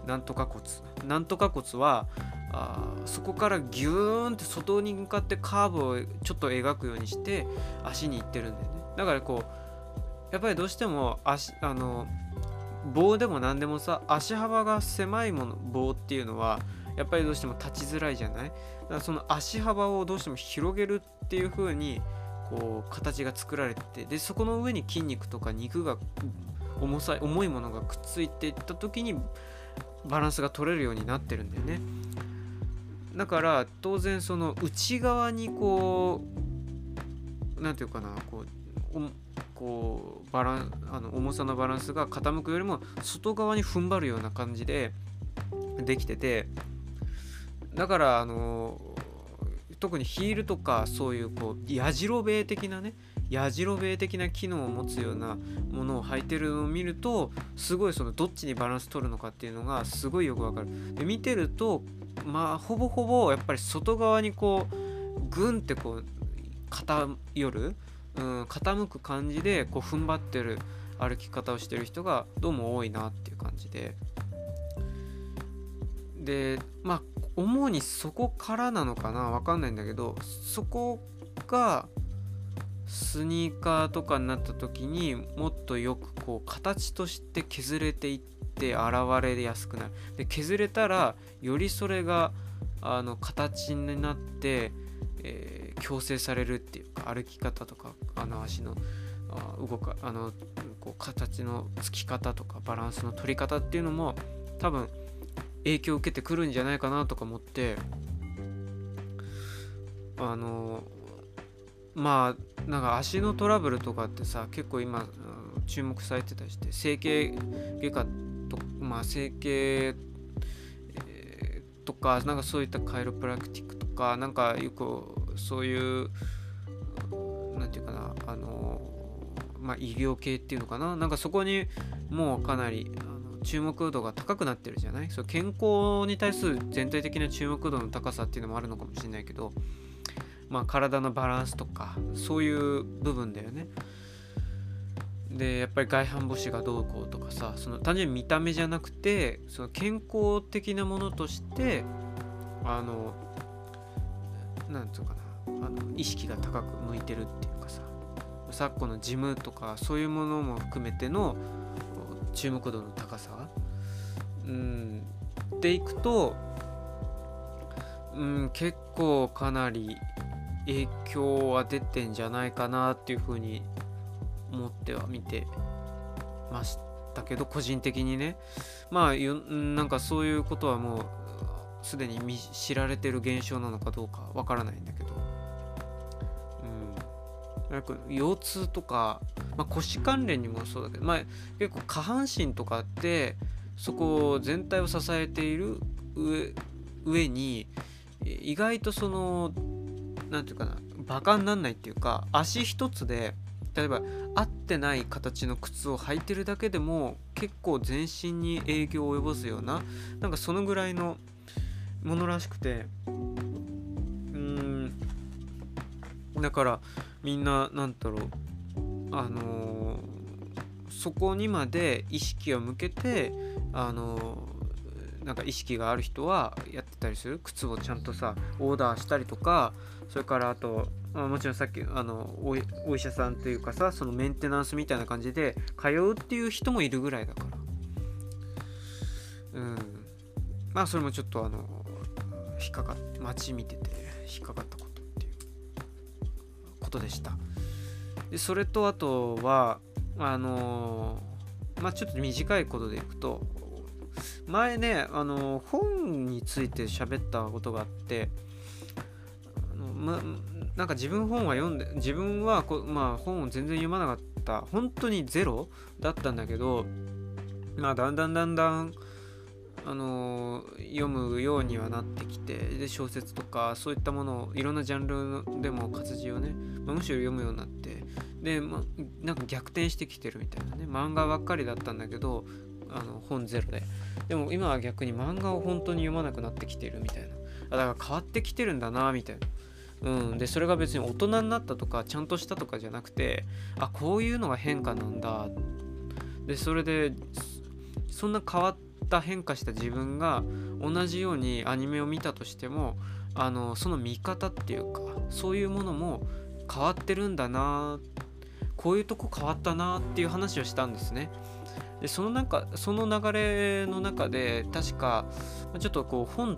[0.09, 0.64] なんとか骨。
[1.06, 2.06] なんとか骨は
[2.50, 7.46] あそこからギューンって外に向かってカーブをちょっと描くようにして
[7.84, 8.68] 足に行ってるんだよね。
[8.96, 12.06] だからこうやっぱりどうしても足あの
[12.94, 16.59] 棒でも何でもさ足幅が狭いもの棒っていうのは
[16.96, 18.48] やっぱりどうしても立ちづらいじゃない？
[18.48, 22.00] だからその足幅をどうしても広げるっていう風に
[22.48, 25.98] こう形が作られててでそこの上に筋肉とか肉が
[26.80, 29.20] 重さ重いものがくっついていった時に
[30.09, 31.80] バランスが取れるようになってるんだよね。
[33.14, 36.22] だから当然その内側にこ
[37.56, 38.44] う何て言うかなこ
[38.94, 39.00] う
[39.54, 44.92] こうバランあの重さのバランスが傾くよりも外側に踏ん張るような感じで
[45.84, 46.48] できてて
[47.74, 48.80] だからあの
[49.80, 52.94] 特にヒールとかそういうこうやじろべえ的なね
[53.30, 55.36] やじろべえ的な機能を持つような
[55.70, 60.94] ものを履いてるのを見るとすごいそのどっちにバランス取るのかっていうのがすごいよくわかる。
[60.94, 61.82] で見てると
[62.24, 66.04] まあほぼほぼやっぱり外側にこうグンってこう
[66.70, 67.74] 偏る、
[68.16, 70.58] うん、傾く感じでこう踏ん張ってる
[70.98, 73.94] 歩き方をしてる人がどうも多いなっていう感じで。
[76.18, 77.02] でまあ
[77.36, 80.98] 主にそこからなのかなわかんないんだけどそこ
[81.46, 81.88] が
[82.89, 88.82] スニーカーとかになった時にもっとよくこう形として削れていって現
[89.22, 89.91] れやすくなる。
[90.16, 92.32] で削れたらよりそれが
[92.80, 94.72] あの形になって、
[95.22, 98.74] えー、矯正されるっていうか歩き方とかあの足の
[99.30, 100.32] あ動かあの
[100.80, 104.14] こう形のつき方とかバランスの取り方っていうのも
[104.59, 104.89] 多分
[105.64, 107.76] 影響を受けてくるんじゃないかなとか思って
[110.16, 110.82] あの
[111.99, 115.07] まあなんか足のトラブルとかってさ結構今
[115.66, 117.34] 注目されてたりして整形
[117.82, 118.07] 外科
[118.49, 119.94] とまあ整形、
[121.84, 125.05] とかなんかそういったカイロプラクティックとかなんかよく
[125.36, 126.11] そういう
[127.59, 128.80] なんていうかなあの
[129.59, 130.96] まあ医療系っていうのかな？
[130.96, 131.66] なんかそこに
[132.11, 132.92] もうかなり
[133.42, 135.11] 注目度が高くなってるじゃない？
[135.11, 139.53] そう健康に対する全体的な注目度の高さっていうのもあるのかもしれないけど
[140.49, 143.68] まあ、体のバランスとかそういう部分だよね。
[145.30, 151.84] でやっぱり外反母趾がどうこうとかさその単純に見た目じゃなくてその健康的なものとして
[152.64, 153.14] あの
[154.68, 155.14] なんつうか
[155.46, 157.82] なあの意識が高く向いてるっていうかさ
[158.51, 161.36] 昨今のジムとかそういうものも含めての
[162.32, 163.30] 注目度の高さ
[164.46, 165.03] うん
[165.61, 166.34] でいくと
[168.14, 169.96] うん結構かなり
[170.68, 173.62] 影響は出てんじゃないかなっていうふうに
[174.52, 175.46] 思っては見て
[176.52, 176.78] まし
[177.14, 178.36] たけど個人的にね。
[178.90, 181.06] まあなんかそういうことはもう
[181.82, 185.08] すでに知られてる現象なのかどうかわからないんだけど。
[187.68, 187.72] うん。
[187.72, 189.22] なんか腰痛とか、
[189.56, 191.20] まあ、腰関連にもそうだけど、まあ、
[191.58, 193.36] 結構下半身とかって
[193.76, 195.80] そこ全体を支えている
[196.14, 196.52] 上
[197.06, 197.68] 上に
[198.24, 199.52] 意外とその
[200.30, 200.76] 何て言うかな
[201.06, 203.34] バカになんないっていうか足一つで
[203.74, 204.02] 例えば
[204.34, 209.82] 合ってない形の靴を履いてるだけでも結構全身に影響を及ぼすような
[210.20, 211.16] なんかそのぐらいの
[212.02, 214.92] ものらしくてうーん
[216.40, 216.80] だから
[217.22, 218.20] みんな何だろう
[219.12, 223.32] あのー、そこにまで意識を向けて
[223.72, 227.40] あのー、なんか意識がある人はやってたりする。
[227.42, 229.72] 靴をちゃんとさオーダーしたりとか
[230.09, 232.34] それからあと、あ、もちろんさっきあの
[232.86, 237.40] お医者さんというかさそのメンテナンスみたいな感じで通うっていう人もいるぐらいだか
[239.52, 239.61] ら。
[239.61, 239.76] うん。
[240.72, 241.84] まあそれもちょっとあの
[242.61, 243.90] 引っかかって街見てて
[244.32, 245.32] 引っかかったことっていう
[246.80, 247.32] ことでした。
[248.30, 249.80] でそれとあとは
[250.18, 251.22] あの
[251.80, 253.40] まあちょっと短いことでいくと
[254.46, 258.28] 前ねあの本について喋ったことがあって
[259.99, 260.22] ま、
[260.76, 264.64] なんか自分本は読んで自分はこ、まあ、本を全然読まなかった。
[264.72, 265.68] 本当にゼロ
[266.01, 266.86] だったんだけど
[267.76, 268.92] まあだんだんだんだん
[269.84, 276.51] あの読むようにはなってきてで小説とかそういったものをいろんなジャンルでも活字をね、
[276.84, 278.05] まあ、むしろ読むようになって
[278.42, 278.82] で、ま、
[279.22, 282.44] なんか逆転してきてるみたいなね漫画ばっかりだったんだけど
[282.90, 283.82] あの本ゼロで。
[284.28, 287.28] でも今は逆に漫画を本当に読まなくなってきてるみたいな。
[287.76, 289.46] だから変わってきてるんだなみたいな。
[290.03, 293.44] うん、でそれが別に大人になったとかちゃんとしたとかじゃなくて
[293.78, 295.49] あこういうのが変化なんだ
[296.46, 297.12] でそれで
[298.11, 298.76] そんな変わっ
[299.09, 300.42] た変化した自分が
[300.80, 302.96] 同じようにアニメを見たとしても
[303.34, 306.26] あのその見方っていうかそういうものも
[306.72, 307.99] 変わってるんだな
[308.76, 311.30] こういうとこ変わったなっていう話をしたんですね。
[312.01, 315.26] でその中その流れの中で確か
[315.80, 316.57] ちょっとこう本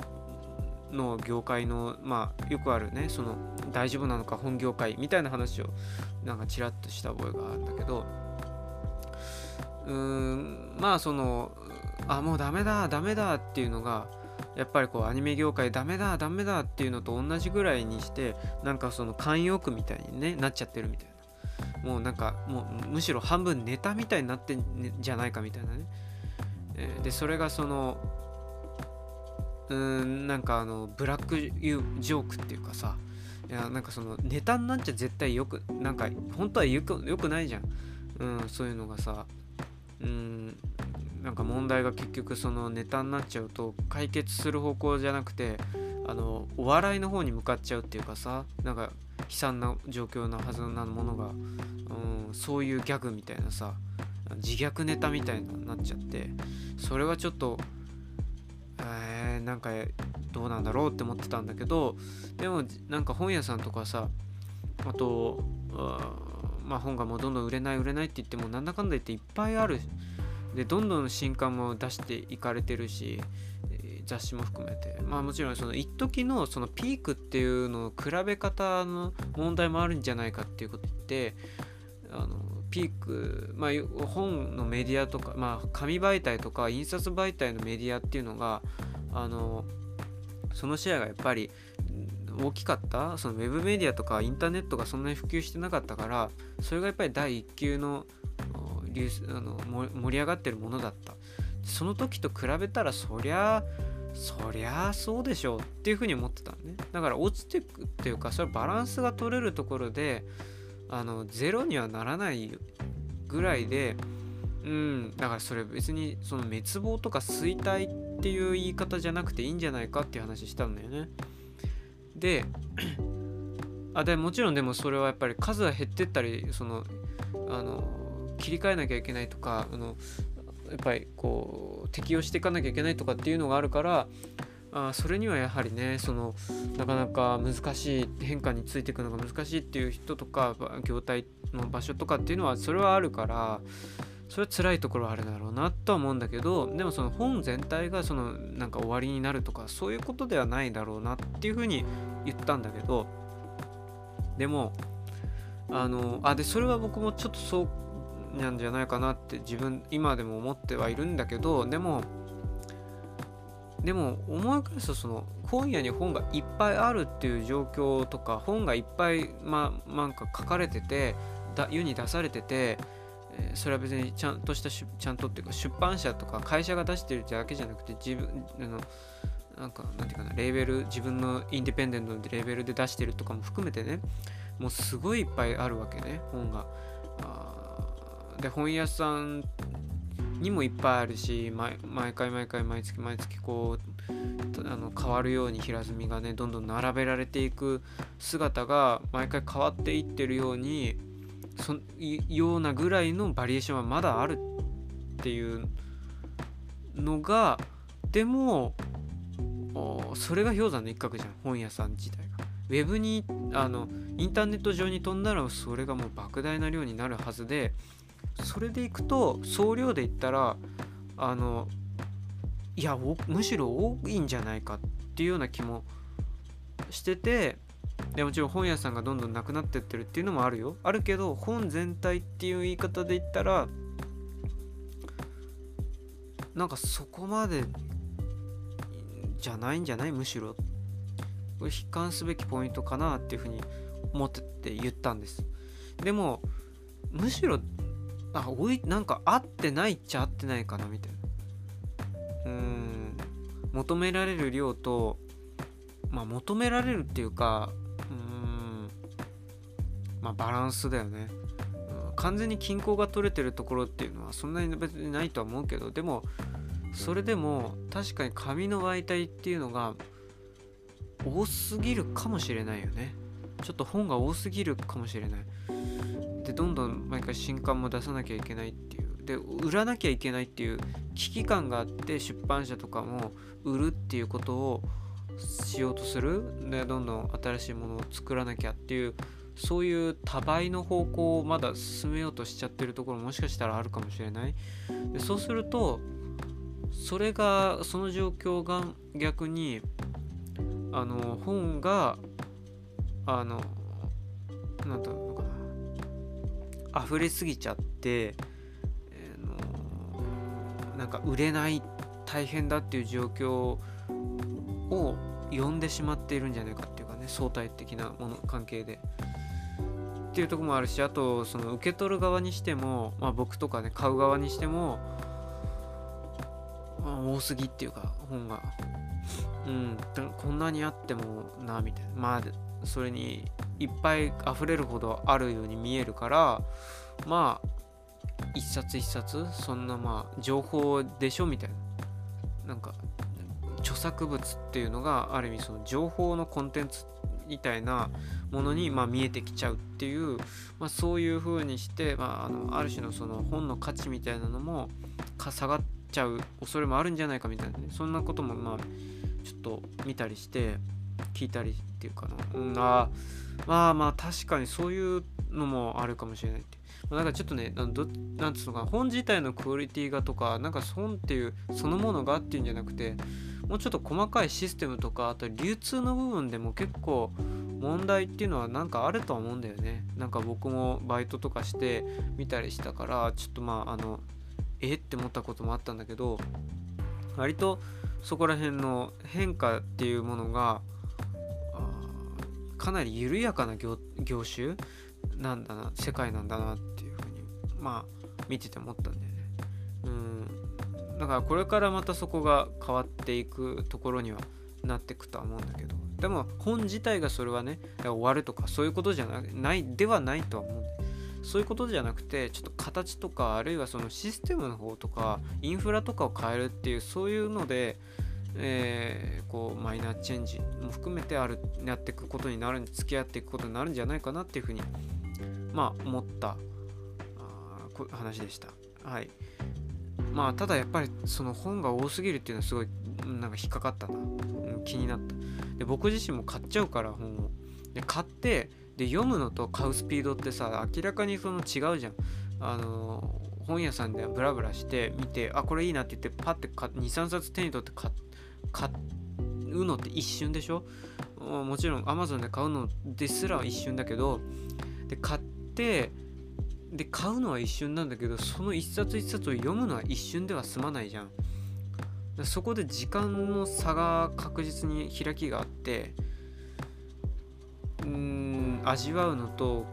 [0.92, 3.36] の業界のまあよくあるねその
[3.72, 5.66] 大丈夫なのか本業界みたいな話を
[6.24, 8.06] なんかちらっとした覚えがあるんだけど
[9.86, 11.52] うーんまあその
[12.08, 14.08] あもうダメだダメだっていうのが
[14.56, 18.34] やっぱりこうアニメ業界ダメだダメだっていうのと同じぐらいにして
[18.64, 21.10] なんかその慣用句みたいに、ね、なっちゃってるみたいな。
[21.82, 24.64] もうなんかもうむしろ半分ネタみたいになってん
[25.00, 25.84] じゃないかみたいなね、
[26.76, 27.96] えー、でそれがその
[29.70, 32.96] うんなんかあのブラックジョークっていうかさ
[33.48, 37.62] いやなんかそのネタになっちゃ絶対よくなんか本当はよくよくないじゃん、
[38.18, 39.24] うん、そういうのがさ
[40.00, 40.56] うん
[41.22, 45.56] なんか問題が結局そのネタになっちゃうと解決する方向じゃなくて
[46.06, 48.88] あのお笑いの方に向かっちゃうっていうかさなんか悲
[49.28, 53.74] 惨な状況なはずなものが、うん、そういうギャグみたいなさ
[54.36, 56.30] 自虐ネタみたいになっちゃって
[56.78, 57.58] それはちょっと
[58.82, 59.70] えー、なんか
[60.32, 61.96] どうなんだろうって思ってたんだけど
[62.36, 64.08] でもなんか本屋さんとかさ
[64.86, 65.42] あと
[66.64, 69.80] まあ本がもうどんどん売れない売れないって言ってもなんだかんだ言っていっぱいある。
[70.54, 73.20] でどんどん新刊も出していかれてるし
[74.04, 75.00] 雑誌も含めて。
[75.00, 81.34] まあもちろんその一時のそのピークっていうのの比べ方の問題もあるんじゃないかっていうこと言って
[82.10, 82.36] あの
[82.70, 83.70] ピーク、まあ、
[84.06, 88.62] 本のメディアとか、まあ、紙媒体とか印刷媒体のメディアっていうのが
[89.12, 89.64] あの
[90.54, 91.50] そのシェアがやっぱり
[92.42, 93.18] 大きかった？
[93.18, 98.06] そのウェブメディアとかインターネットがそんなに普及してなかったからそれがやっぱり第一級の
[99.28, 99.58] あの
[99.94, 101.14] 盛り上がってるものだった。
[101.62, 103.62] その時と比べたらそりゃ
[104.14, 106.74] そりゃそうでしょうっていうふうに思ってたのね。
[106.90, 110.24] だから落ちてくっていうかそれバランスが取れるところで
[110.90, 112.58] あのゼロにはならない
[113.28, 113.96] ぐらいで
[114.64, 117.88] うんだからそれ別にその滅亡とか衰退
[118.18, 121.08] っていう言い方じゃなくていいんじゃないかっていう話したんだよね。
[122.14, 122.44] で
[123.94, 126.84] あでもちろんでもそれはやっぱり数が減ってったりその
[127.48, 127.84] あの
[128.38, 129.96] 切り替えなきゃいけないとかあの
[130.68, 134.06] やっぱりこう適用していかなきゃいけないとかっていうのがあるから
[134.72, 136.34] あそれにはやはりねその
[136.76, 140.54] なかなか難しい変化についていくのが難しいっていう人とか
[140.84, 143.60] 業態の場所とかっていうのはそれはあるから
[144.28, 151.84] それは辛いところはあるだろうなとは思うんだけどでもその本全体がそのなんか終わりになるとかそういうことではないだろうなっていうふうに
[152.24, 153.06] 言ったんだけど
[154.38, 154.72] でも
[155.68, 157.68] あのあでそれは僕もちょっとそ
[158.36, 162.02] うなんじゃないかなって自分今でも思ってはいるんだけどでも
[163.84, 171.14] でも思い返すとその本屋に本がいっぱいあるっていう状況とか本がいっぱいまなんか書かれてて
[171.54, 172.78] だ世に出されてて、
[173.54, 178.80] それは別にちゃんとしたちゃんとっていうか出版社とか会社が出してるだけじゃなくて自分あの
[179.58, 184.00] なんかなんていうかなレーベル自分のインディペンデントでレーベルで出してるとかも含めてね
[184.58, 186.66] もうすごいいっぱいあるわけね本が。
[188.40, 189.44] で本屋さん
[190.40, 191.76] にもいっぱいあるし毎
[192.14, 193.78] 回毎回毎月毎月こ
[194.08, 197.82] うあの変わるように平積みがねどんどん並べられていく
[198.18, 200.96] 姿が毎回変わっていってるように
[201.58, 201.76] そ
[202.28, 205.68] ようなぐらいのバリエーションはまだあるっていう
[206.94, 207.58] のが
[208.10, 208.74] でも
[210.14, 212.50] それが氷山の一角じゃん本屋さん自体が。
[212.70, 217.74] ウェブにあのインターネット上に飛んだらそれがもう莫大な量になるはずで
[218.44, 220.56] それでいくと総量で言ったら
[221.16, 221.68] あの
[222.76, 224.78] いやむしろ多いんじゃないかっ
[225.14, 225.84] ていうような気も
[226.90, 227.58] してて
[228.14, 230.76] でもちろん本屋さんがどんどんなくなってってるっていうのもあるよ。
[230.82, 233.68] あるけど本全体っていう言い方で言ったら
[236.54, 237.64] なんかそこまで
[239.38, 240.12] じゃないんじゃない？
[240.12, 240.56] むしろ。
[241.58, 243.60] これ悲観すべきポイントかなっていうふうに
[244.14, 245.44] 思ってて言ったんです。
[246.02, 246.40] でも
[247.10, 247.60] むしろ
[248.32, 251.12] あおいなんか合ってないっちゃ合ってないかなみたい
[252.44, 252.52] な。
[252.52, 253.16] うん。
[253.72, 255.18] 求められる量と
[256.10, 257.70] まあ求められるっていうか
[258.10, 258.88] うん。
[260.20, 261.28] まあバランスだよね、
[262.08, 266.22] うん、完全に均衡が取れてるところっていうのはそんなに別にないとは思うけどでも
[266.92, 269.94] それでも確かに紙の媒体っていうのが
[271.24, 273.14] 多すぎるかもしれないよね。
[273.62, 275.40] ちょっと本が多すぎるかもしれない。
[276.50, 279.24] でどんどん毎回新刊も出さなきゃいけないっていう。
[279.24, 280.78] で売らなきゃいけないっていう
[281.14, 283.32] 危機感があって出版社とかも
[283.62, 284.82] 売るっていうことを
[285.38, 286.42] しようとする。
[286.68, 289.14] でどんどん新しいものを作らなきゃっていう
[289.54, 294.54] そういう多倍の方向をまだ進めようとしちゃってるところもしかしたらあるかもしれない。
[295.12, 296.00] でそうすると
[296.90, 298.84] それがその状況が
[299.14, 299.82] 逆に
[300.90, 302.18] あの本が
[303.26, 303.60] あの
[304.84, 305.29] なんだろう
[306.96, 308.34] 溢れすぎちゃって、
[309.10, 311.82] えー、のなんか売れない
[312.26, 315.16] 大変だっていう状況を
[315.50, 319.00] 呼んでしまっているんじゃないかっていうかね相対的なもの関係で。
[320.30, 325.00] っていうとこもあるしあとその受け取る側にしても、まあ、僕とかね買う側にしても、
[327.02, 328.62] まあ、多すぎっていうか本が
[329.66, 329.96] うん
[330.38, 331.22] こんなにあっても
[331.66, 332.42] なみたいなまあ
[332.84, 336.62] それにいっぱい溢れるほどあるように見えるから
[337.26, 337.68] まあ
[338.54, 341.76] 一冊一冊そんなまあ情報でしょみたいな。
[342.70, 342.94] なんか
[343.80, 347.04] 著作物っていうのがある意味その情報のコンテンツ
[347.48, 348.10] みたいな
[348.52, 350.36] ものにま見えてきちゃうっていう、
[350.78, 354.88] まあ、そういう風にして、まあ、あのある種のその本の価値みたいなのも
[355.38, 355.80] 下がっ
[356.12, 357.88] ちゃう恐れもあるんじゃないかみたいなね。
[357.90, 358.76] そんなこともまあ
[359.42, 360.76] ちょっと見たりして。
[361.34, 363.08] 聞いたりっていうかな、うん、あ
[363.66, 366.80] まあまあ確かにそういうのもあるかもしれないって。
[367.10, 368.06] なんかちょっとねなんど
[368.36, 373.16] なんつうのか本自体のクオリティがとかなんか本っていうそのものがっていうんじゃなくて
[373.66, 377.32] もうちょっと細かいシステムとかあと流通の部分でも結構
[377.80, 380.04] 問題っていうのはなんかあるとは思うんだよね。
[380.16, 382.04] なんか僕もバイトとかして
[382.36, 384.20] 見たりしたからちょっとまああの
[384.80, 386.38] えって思ったこともあったんだけど
[387.36, 387.80] 割と
[388.22, 390.80] そこら辺の変化っていうものが
[392.80, 393.98] かなり緩やかな業
[394.42, 394.74] 種
[395.36, 397.44] なんだな世界なんだなっていうふうに
[397.78, 399.38] まあ見てて思ったんだよね。
[400.04, 404.40] うんだからこれからまたそこが変わっていくところには
[404.82, 410.84] なってくとは思うんだけどでも本自体がそれはね終わるとかそういうことじゃないではないとは思う
[411.42, 417.98] そういうことじゃなくてちょっと形とかあるいはそのシステムの方とかインフラとかを変えるっていうそういうので、
[418.56, 424.82] えー、こうマイナーチェンジも含めてあるやっていくことになる付き合っていくことになるんじゃないかなっていうふうに
[425.72, 426.56] まあ思った
[427.38, 428.68] あ話でした。
[429.04, 429.30] はい。
[430.32, 432.88] まあただやっぱりその本が多すぎるっていうのはすごい
[433.26, 435.34] なんか引っかかったな、うん、気になった。
[435.78, 437.50] で僕自身も買っちゃうから本を。
[437.94, 442.14] で買ってで読むのと買うスピードってさ明らかにその違うじゃん。
[442.60, 448.14] あの本屋さんでブラブラして見てあこれいいなって言ってパッて23冊手に取って買っ
[448.72, 448.90] 買
[449.72, 450.84] うのって一瞬でしょ？
[451.38, 454.40] もちろん Amazon で買うのですら一瞬だけど
[455.08, 456.12] で買って
[456.92, 461.30] で買うのは一瞬なんだけどその一冊一冊を読むのは一瞬では済まないじゃん。
[462.44, 466.14] そこで時間の差が確実に開きがあって
[468.02, 469.84] うん味わうのと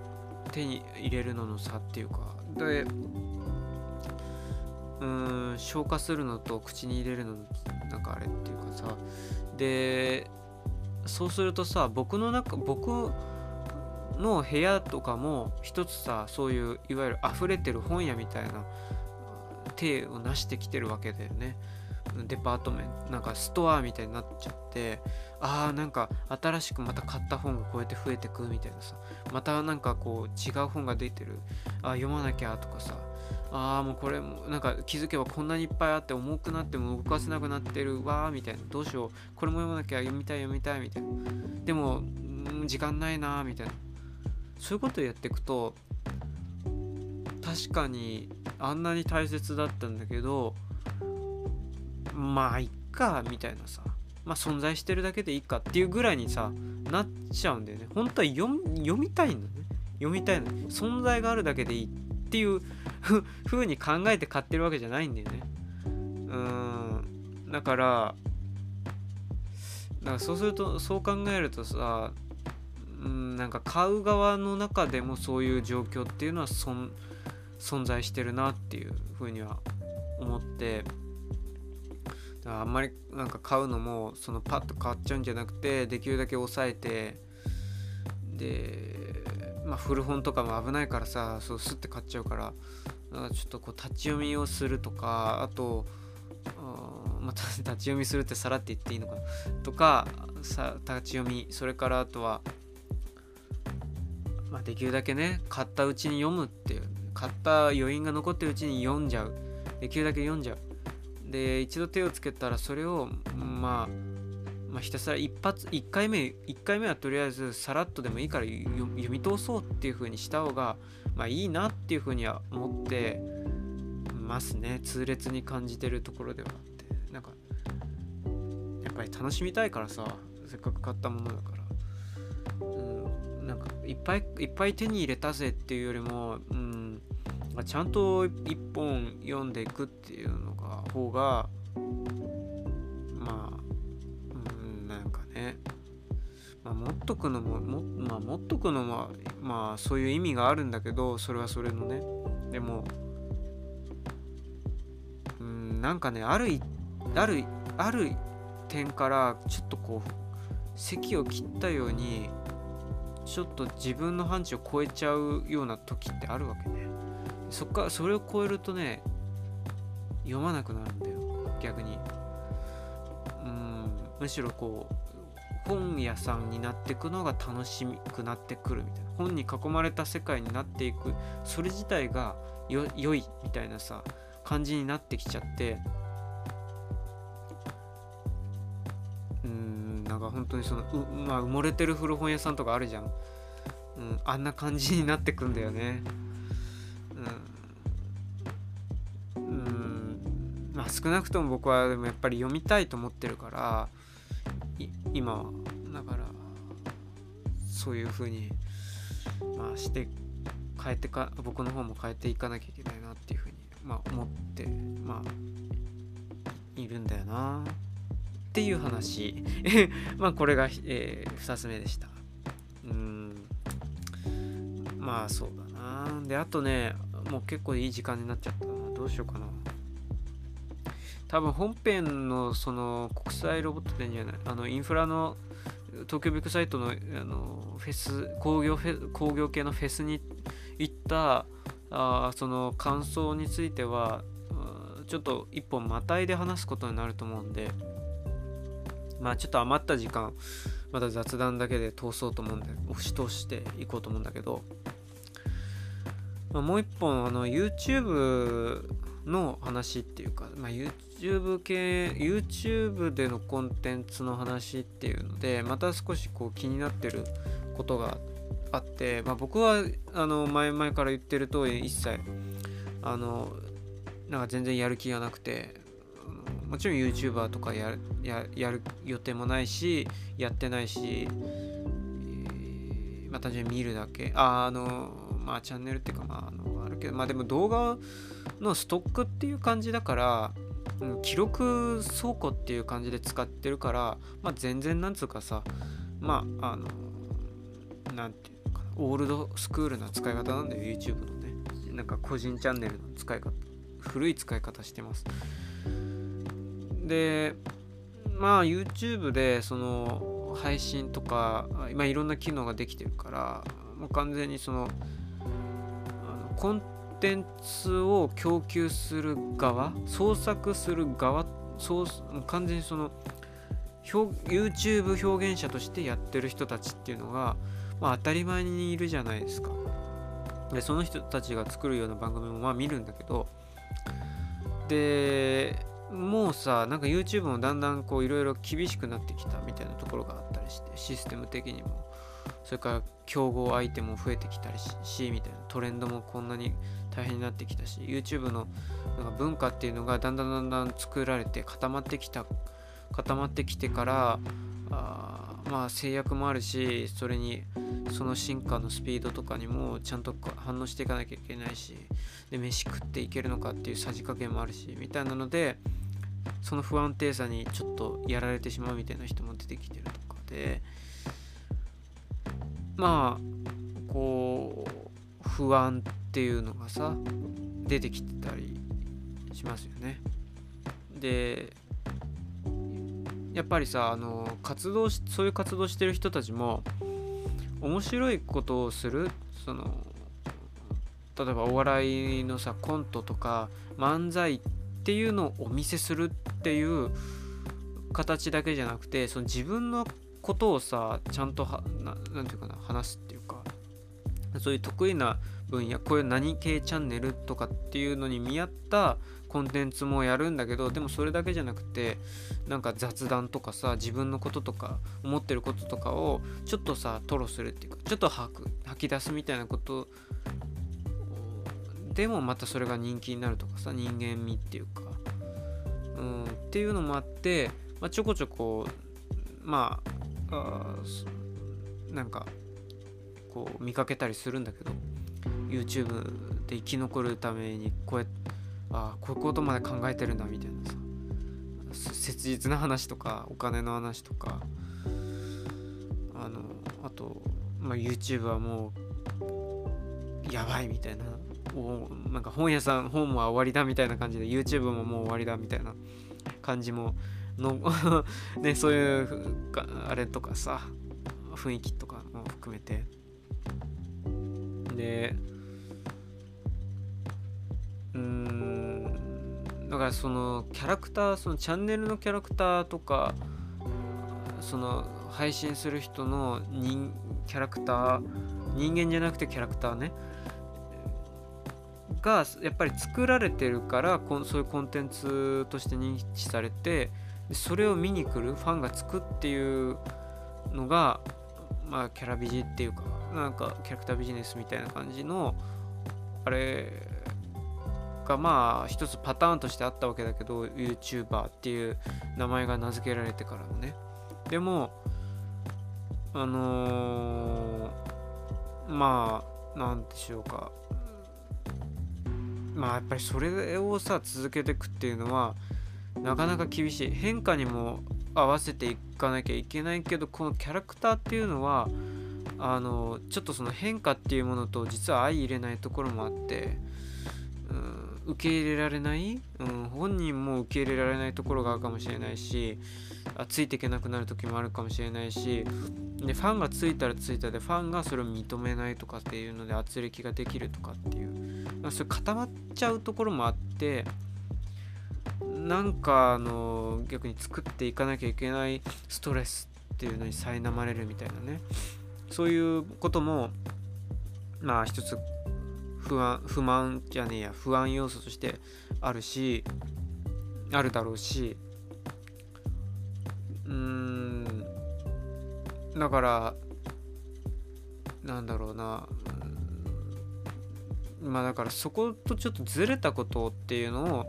[0.54, 2.36] 手に入れるのの差っていうか。
[2.58, 2.86] で
[5.00, 7.36] うん消化するのと口に入れるの
[7.90, 8.96] なんかあれっていうかさ。
[9.58, 10.30] で
[11.06, 13.12] そうするとさ僕の中僕
[14.18, 18.64] の部屋とかも一つさそういういわゆる溢れてる本屋みたいな
[19.76, 21.58] 手を成してきてるわけだよね。
[22.26, 25.02] デパートメントなんかストアみたいになっちゃって
[25.40, 28.96] ああなんか新しくまた買った本がこうやって増えてくみたいなさ。
[29.32, 31.40] またなんかこう違う本が出てる。
[31.84, 32.98] あ読まなきゃとかさ。
[33.52, 38.04] ああもうこれもなんか気づけばこんなにいっぱいあって重くなっても動かせなくなってる。
[38.04, 38.62] わーみたいな。
[38.70, 39.12] どうしよう。
[39.36, 41.10] これも読まなきゃ読みたい読みたいみたいな。
[41.64, 42.02] でも
[42.66, 43.74] 時間ないなーみたいな。
[44.60, 45.74] そういうことをやっていくと
[47.46, 48.30] 確かに
[48.60, 50.56] あんなに大切だったんだけど
[52.14, 53.82] まあいっかみたいなさ。
[54.26, 56.52] まあ存在してるだけでいいかっていうぐらいにさ
[56.92, 57.88] なっちゃうんだよね。
[57.96, 58.48] 本当は読
[58.98, 59.66] みたいんだね。
[59.94, 60.48] 読みたいの。
[60.70, 61.88] 存在があるだけでいいっ
[62.30, 62.62] ていう
[63.48, 65.42] ふうに考えて買ってるわけじゃないんだよね。
[65.86, 67.52] うん。
[67.52, 68.16] だから
[70.02, 72.12] だからそうするとそう考えるとさ
[73.02, 79.60] うんなんか買う側の中でもそういう状況っていうのは存在してるなっていうふうには
[80.20, 80.84] 思って。
[82.44, 87.20] だからあんまりなんか買うのもそのパッと買っちゃうんじゃなくてできるだけ抑えて
[88.38, 89.24] で
[89.66, 92.54] まあ古本とかも危ないからさそうスッて買っちゃうから
[93.12, 95.86] なんかちょっとこう立ち読みをするとかあと
[97.22, 99.22] また 立ち読みするってさらって言っていいのかな？
[99.64, 100.08] とか
[100.42, 102.42] さ立ち読みそれからあとは、
[104.52, 106.84] まあ、できるだけね買ったうちに読むっていう
[107.14, 109.34] 買った余韻が残ってるうちに読んじゃう。
[109.80, 110.58] できるだけ読んじゃう。
[111.32, 113.90] で一度手をつけたらそれをまあ
[114.70, 120.76] まあ、ひたすら一発1回目1回目はとりあえずさらっとでもいいから読み通そうっていう風にした方が
[121.18, 123.20] まあいいなっていう風には思って
[124.14, 124.80] ますね。
[124.84, 126.86] 痛烈に感じてるところではあって。
[127.12, 127.32] なんか
[128.84, 130.06] やっぱり楽しみたいからさ
[130.46, 132.66] せっかく買ったものだから。
[132.68, 137.02] うんなんかいっぱいいっぱい手に入れたぜっていうよりもうん
[137.66, 141.48] ちゃんと一本読んでいくっていうのが方が
[143.20, 143.58] まあ
[144.32, 145.58] うんなんかね。
[146.68, 149.10] まあ、持っとくのもも,、まあ、持っとくのは
[149.42, 152.02] まあそういう意味があるんだけどそれはそれのね。
[152.52, 152.84] でも
[155.40, 156.60] うんなんかねある
[157.16, 157.44] ある
[157.78, 158.12] ある
[158.68, 160.12] 点からちょっとこう
[160.76, 162.30] 席を切ったように
[163.26, 166.88] ちょっと自分の範疇を超えちゃうような時ってあるわけね。
[167.50, 169.02] そっからそれを超えるとね
[170.24, 171.18] 読まなくなるんだよ。
[171.62, 171.98] 逆に。
[173.46, 174.96] うんむしろこう
[175.68, 181.14] 本屋さんになっていくのが楽しくなってくるみたいな本に囲まれた世界になっていく
[181.44, 182.36] それ自体が
[182.70, 184.04] よ良いみたいなさ
[184.44, 185.78] 感じになってきちゃって。
[189.44, 193.08] うんなんか本当にそのう、まあ、埋もれてる古本屋さんとかあるじゃん、う
[194.02, 196.02] ん、あんな感じになってくんだよね。
[199.36, 199.44] うん。
[199.44, 200.72] うん。
[200.74, 203.88] まあ少なくとも僕はでもやっぱり読みたいと思ってるから
[205.14, 205.57] 今は。
[207.78, 208.52] そういうふうに
[209.58, 210.08] まあして
[210.84, 213.56] 変えてか僕の方も変えていかなきゃいけないなっていうふうに
[213.86, 217.64] まあ思ってまあいるんだよな。
[217.64, 219.44] っていう話。
[220.18, 222.08] まあこれが、えー、2つ目でした。
[222.86, 223.36] うん。
[224.98, 226.22] まあそうだな。
[226.28, 226.96] であとね
[227.30, 228.72] もう結構いい時間になっちゃったな。
[228.96, 229.46] どうしようかな。
[231.28, 235.36] 多分本編のその国際ロボット展じゃないあのインフラの
[236.06, 240.22] 東京ビッグサイトのあのフェス工業フェ工業系のフェスに
[240.78, 241.46] 行った
[241.90, 244.24] あその感想については
[245.08, 247.72] ちょっと一本またいで話すことになると思うんで
[249.22, 250.34] まあちょっと余った時間
[250.92, 254.62] また雑談だけで通そうと思うんで押し通していこうと思うんだけど、
[256.52, 258.86] まあ、もう一本あの YouTube
[259.26, 260.72] の話っていうか、まあ、
[261.20, 267.24] YouTube 系 YouTube でのコンテンツの話っていうのでまた少しこう気になってる
[267.76, 268.18] ことが
[268.72, 272.20] あって、まあ、僕はあの前々から言ってる通り一切
[273.02, 273.52] あの
[274.30, 275.76] なんか全然やる気がなくて
[276.70, 278.00] もちろん YouTuber とかやる
[279.06, 280.08] 予定もないし
[280.38, 284.34] やってないし、えー、まあ単純に見るだけ。
[284.36, 285.12] ああの
[285.46, 287.98] まあチャンネルっていうかまああのあるけどまあでも動画
[288.60, 290.52] のストックっていう感じだから、
[291.22, 295.64] 記録倉庫っていう感じで使ってるから、まあ、全然なんつうかさ
[296.20, 296.88] まああの
[298.16, 301.48] なんていうのかなオールドスクールな使い方なんだよ YouTube のね。
[301.92, 303.52] なんか個人チャンネルの使い方
[304.00, 305.26] 古い使い方してます。
[307.04, 307.56] で
[308.38, 313.64] まあ YouTube でその配信とか今いろんな機能ができてるから
[313.98, 314.88] もう完全にその
[315.40, 315.44] あ
[316.50, 316.86] のコンテ
[317.36, 321.46] ンツを供給する側創作する側
[321.78, 322.06] そう
[322.46, 323.12] 完全にその
[324.04, 327.58] YouTube 表現者としてやってる人たちっていうのが、
[328.00, 329.70] まあ、当たり前にいるじゃないですか。
[330.72, 333.48] でその人たちが作るような番組もまあ見るんだけど
[334.90, 335.78] で
[336.12, 342.08] もうさなんか YouTube もだんだんこういろいろ厳しくなってきたみたいなところがあったりしてシステム的にも。
[342.64, 345.60] それから競合相手も増えてきたりしみたいな。
[345.70, 346.74] トレンドもこんなに
[347.18, 348.68] 大変になってきたし YouTube の
[349.18, 352.46] なんか文化っていうのがだんだんだんだん作られて固まってきた
[353.12, 354.40] 固まってきてから
[354.92, 357.64] あまあ制約もあるしそれに
[358.12, 361.98] その進化のスピードとかにもちゃんと反応していかなきゃいけないし
[362.52, 365.78] で飯食っていけるのかっていうさじ加減もあるしみたいなので
[366.62, 370.84] その不安定さにちょっとやられてしまうみたいな人も出てきてるとかで
[372.96, 376.04] まあこう不安
[376.38, 377.16] っていうのがさ
[377.88, 378.80] 出てきたり
[379.54, 380.22] しますよね。
[381.20, 381.74] で
[383.54, 386.84] やっぱりさあの活動しそういう活動してる人たちも
[387.82, 389.32] 面白いことをする
[389.66, 389.98] その
[391.40, 394.60] 例えばお笑いのさコントとか漫才っ
[395.06, 397.10] ていうのをお見せするっていう
[398.14, 400.06] 形だけじゃなくてその自分の
[400.44, 403.64] ことをさちゃんとはななんていうかな話すっていうか
[404.60, 409.18] そういう得意な分野こういう何系チャンネルとかっていうのに見合った
[409.50, 412.18] コンテンツもやるんだけどでもそれだけじゃなくて
[412.68, 420.08] なんか雑談とかさ自分のこととか思ってることとかをちょっとさ吐露するっていうかちょっと吐く吐き出すみたいなこと
[422.14, 425.04] でもまたそれが人気になるとかさ人間味っていうか、
[426.18, 428.88] うん、っていうのもあって、まあ、ちょこちょこ
[429.62, 430.00] ま
[430.50, 430.96] あ
[432.10, 432.48] あなんか
[433.54, 434.92] こう見かけたりするんだけど。
[435.70, 438.52] YouTube で生き残るためにこうやって
[438.92, 444.62] ああこういうことまで考えてるんだみたいなさ切実な話とかお金の話とか
[446.36, 446.62] あの
[447.04, 447.42] あと、
[447.80, 448.94] まあ、YouTube はも
[449.42, 451.26] うやばいみたいな
[451.76, 455.94] おなんか本屋さん本も終わりだみたいな感じで YouTube ももう終わりだみたいな
[456.62, 457.16] 感じも
[457.58, 457.80] の
[458.62, 459.56] ねそういう
[460.08, 460.82] あれとかさ
[461.56, 463.06] 雰囲気とかも含めて。
[464.96, 465.36] で
[468.18, 469.90] うん。
[469.90, 473.34] だからそのキャラクターそのチャンネルのキャラクターとか
[474.60, 477.14] その配信する人の人
[477.46, 478.24] キャラクター
[478.76, 480.12] 人間じゃなくてキャラクターね。
[482.22, 487.12] がやっぱり作られてるからそういうコンテンツとして認知されて
[487.52, 489.98] それを見に来るファンがつくっていう
[490.74, 491.22] のが
[491.90, 493.04] まあキャラビジっていうか
[493.34, 495.56] なんかキャラクタービジネスみたいな感じの
[496.44, 496.92] あれ
[498.28, 501.98] がまあ一つパターンとしてあったわけだけど YouTuber っていう
[502.38, 503.96] 名前が名付けられてからのね。
[504.50, 504.92] でも
[506.34, 509.44] あのー、ま
[509.76, 510.72] あなんでしょうか。
[512.76, 515.56] まあやっぱりそれをさ続けていくっていうのは
[516.22, 517.12] なかなか厳しい。
[517.12, 518.02] 変化にも
[518.36, 521.88] 合わせていかなきゃいけないけどこのキャラクターっていうのは
[522.60, 526.78] あのちょっとその変化っていうものと実は相入れないところもあって、
[527.70, 532.78] うん、受け入れられない、うん、本人も受け入れられないところがあるかもしれないし
[533.36, 535.64] あついていけなくなる時もあるかもしれないし
[536.18, 544.04] でファンがついたらついたでファンがそれを認めないとかっていうので圧力ができるとかっていうまあそれ固まっちゃうところもあって
[545.42, 551.60] なんかあの逆に作っていかなきゃいけないストレスっていうのに苛まれるみたいなね。
[552.30, 553.50] そういうことも
[554.62, 555.18] まあ一つ
[556.00, 558.60] 不安不満じゃねえや不安要素として
[559.02, 559.64] あるし
[560.72, 561.58] あるだろうし
[563.66, 564.66] うん
[565.96, 566.54] だから
[568.24, 569.08] なんだろうな
[571.22, 574.26] まあだからそことちょっとずれたことっていうのを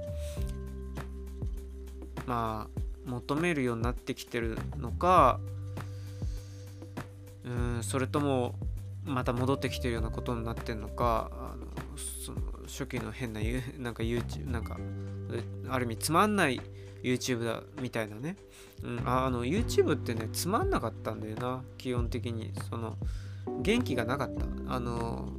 [2.26, 5.40] まあ求めるようになってきてるのか
[7.44, 8.54] うんそれとも
[9.08, 11.66] また戻ってきてるようなことになってんのかあの
[12.24, 13.40] その初期の変な
[13.78, 14.78] なんか YouTube なんか
[15.68, 16.60] ある意味つまんない
[17.02, 18.36] YouTube だみたいなね、
[18.82, 22.52] うん、あの YouTube ってねつまんなかったんだよな基本的に。
[22.68, 22.96] その
[23.62, 24.74] 元気がなかった。
[24.74, 25.32] あの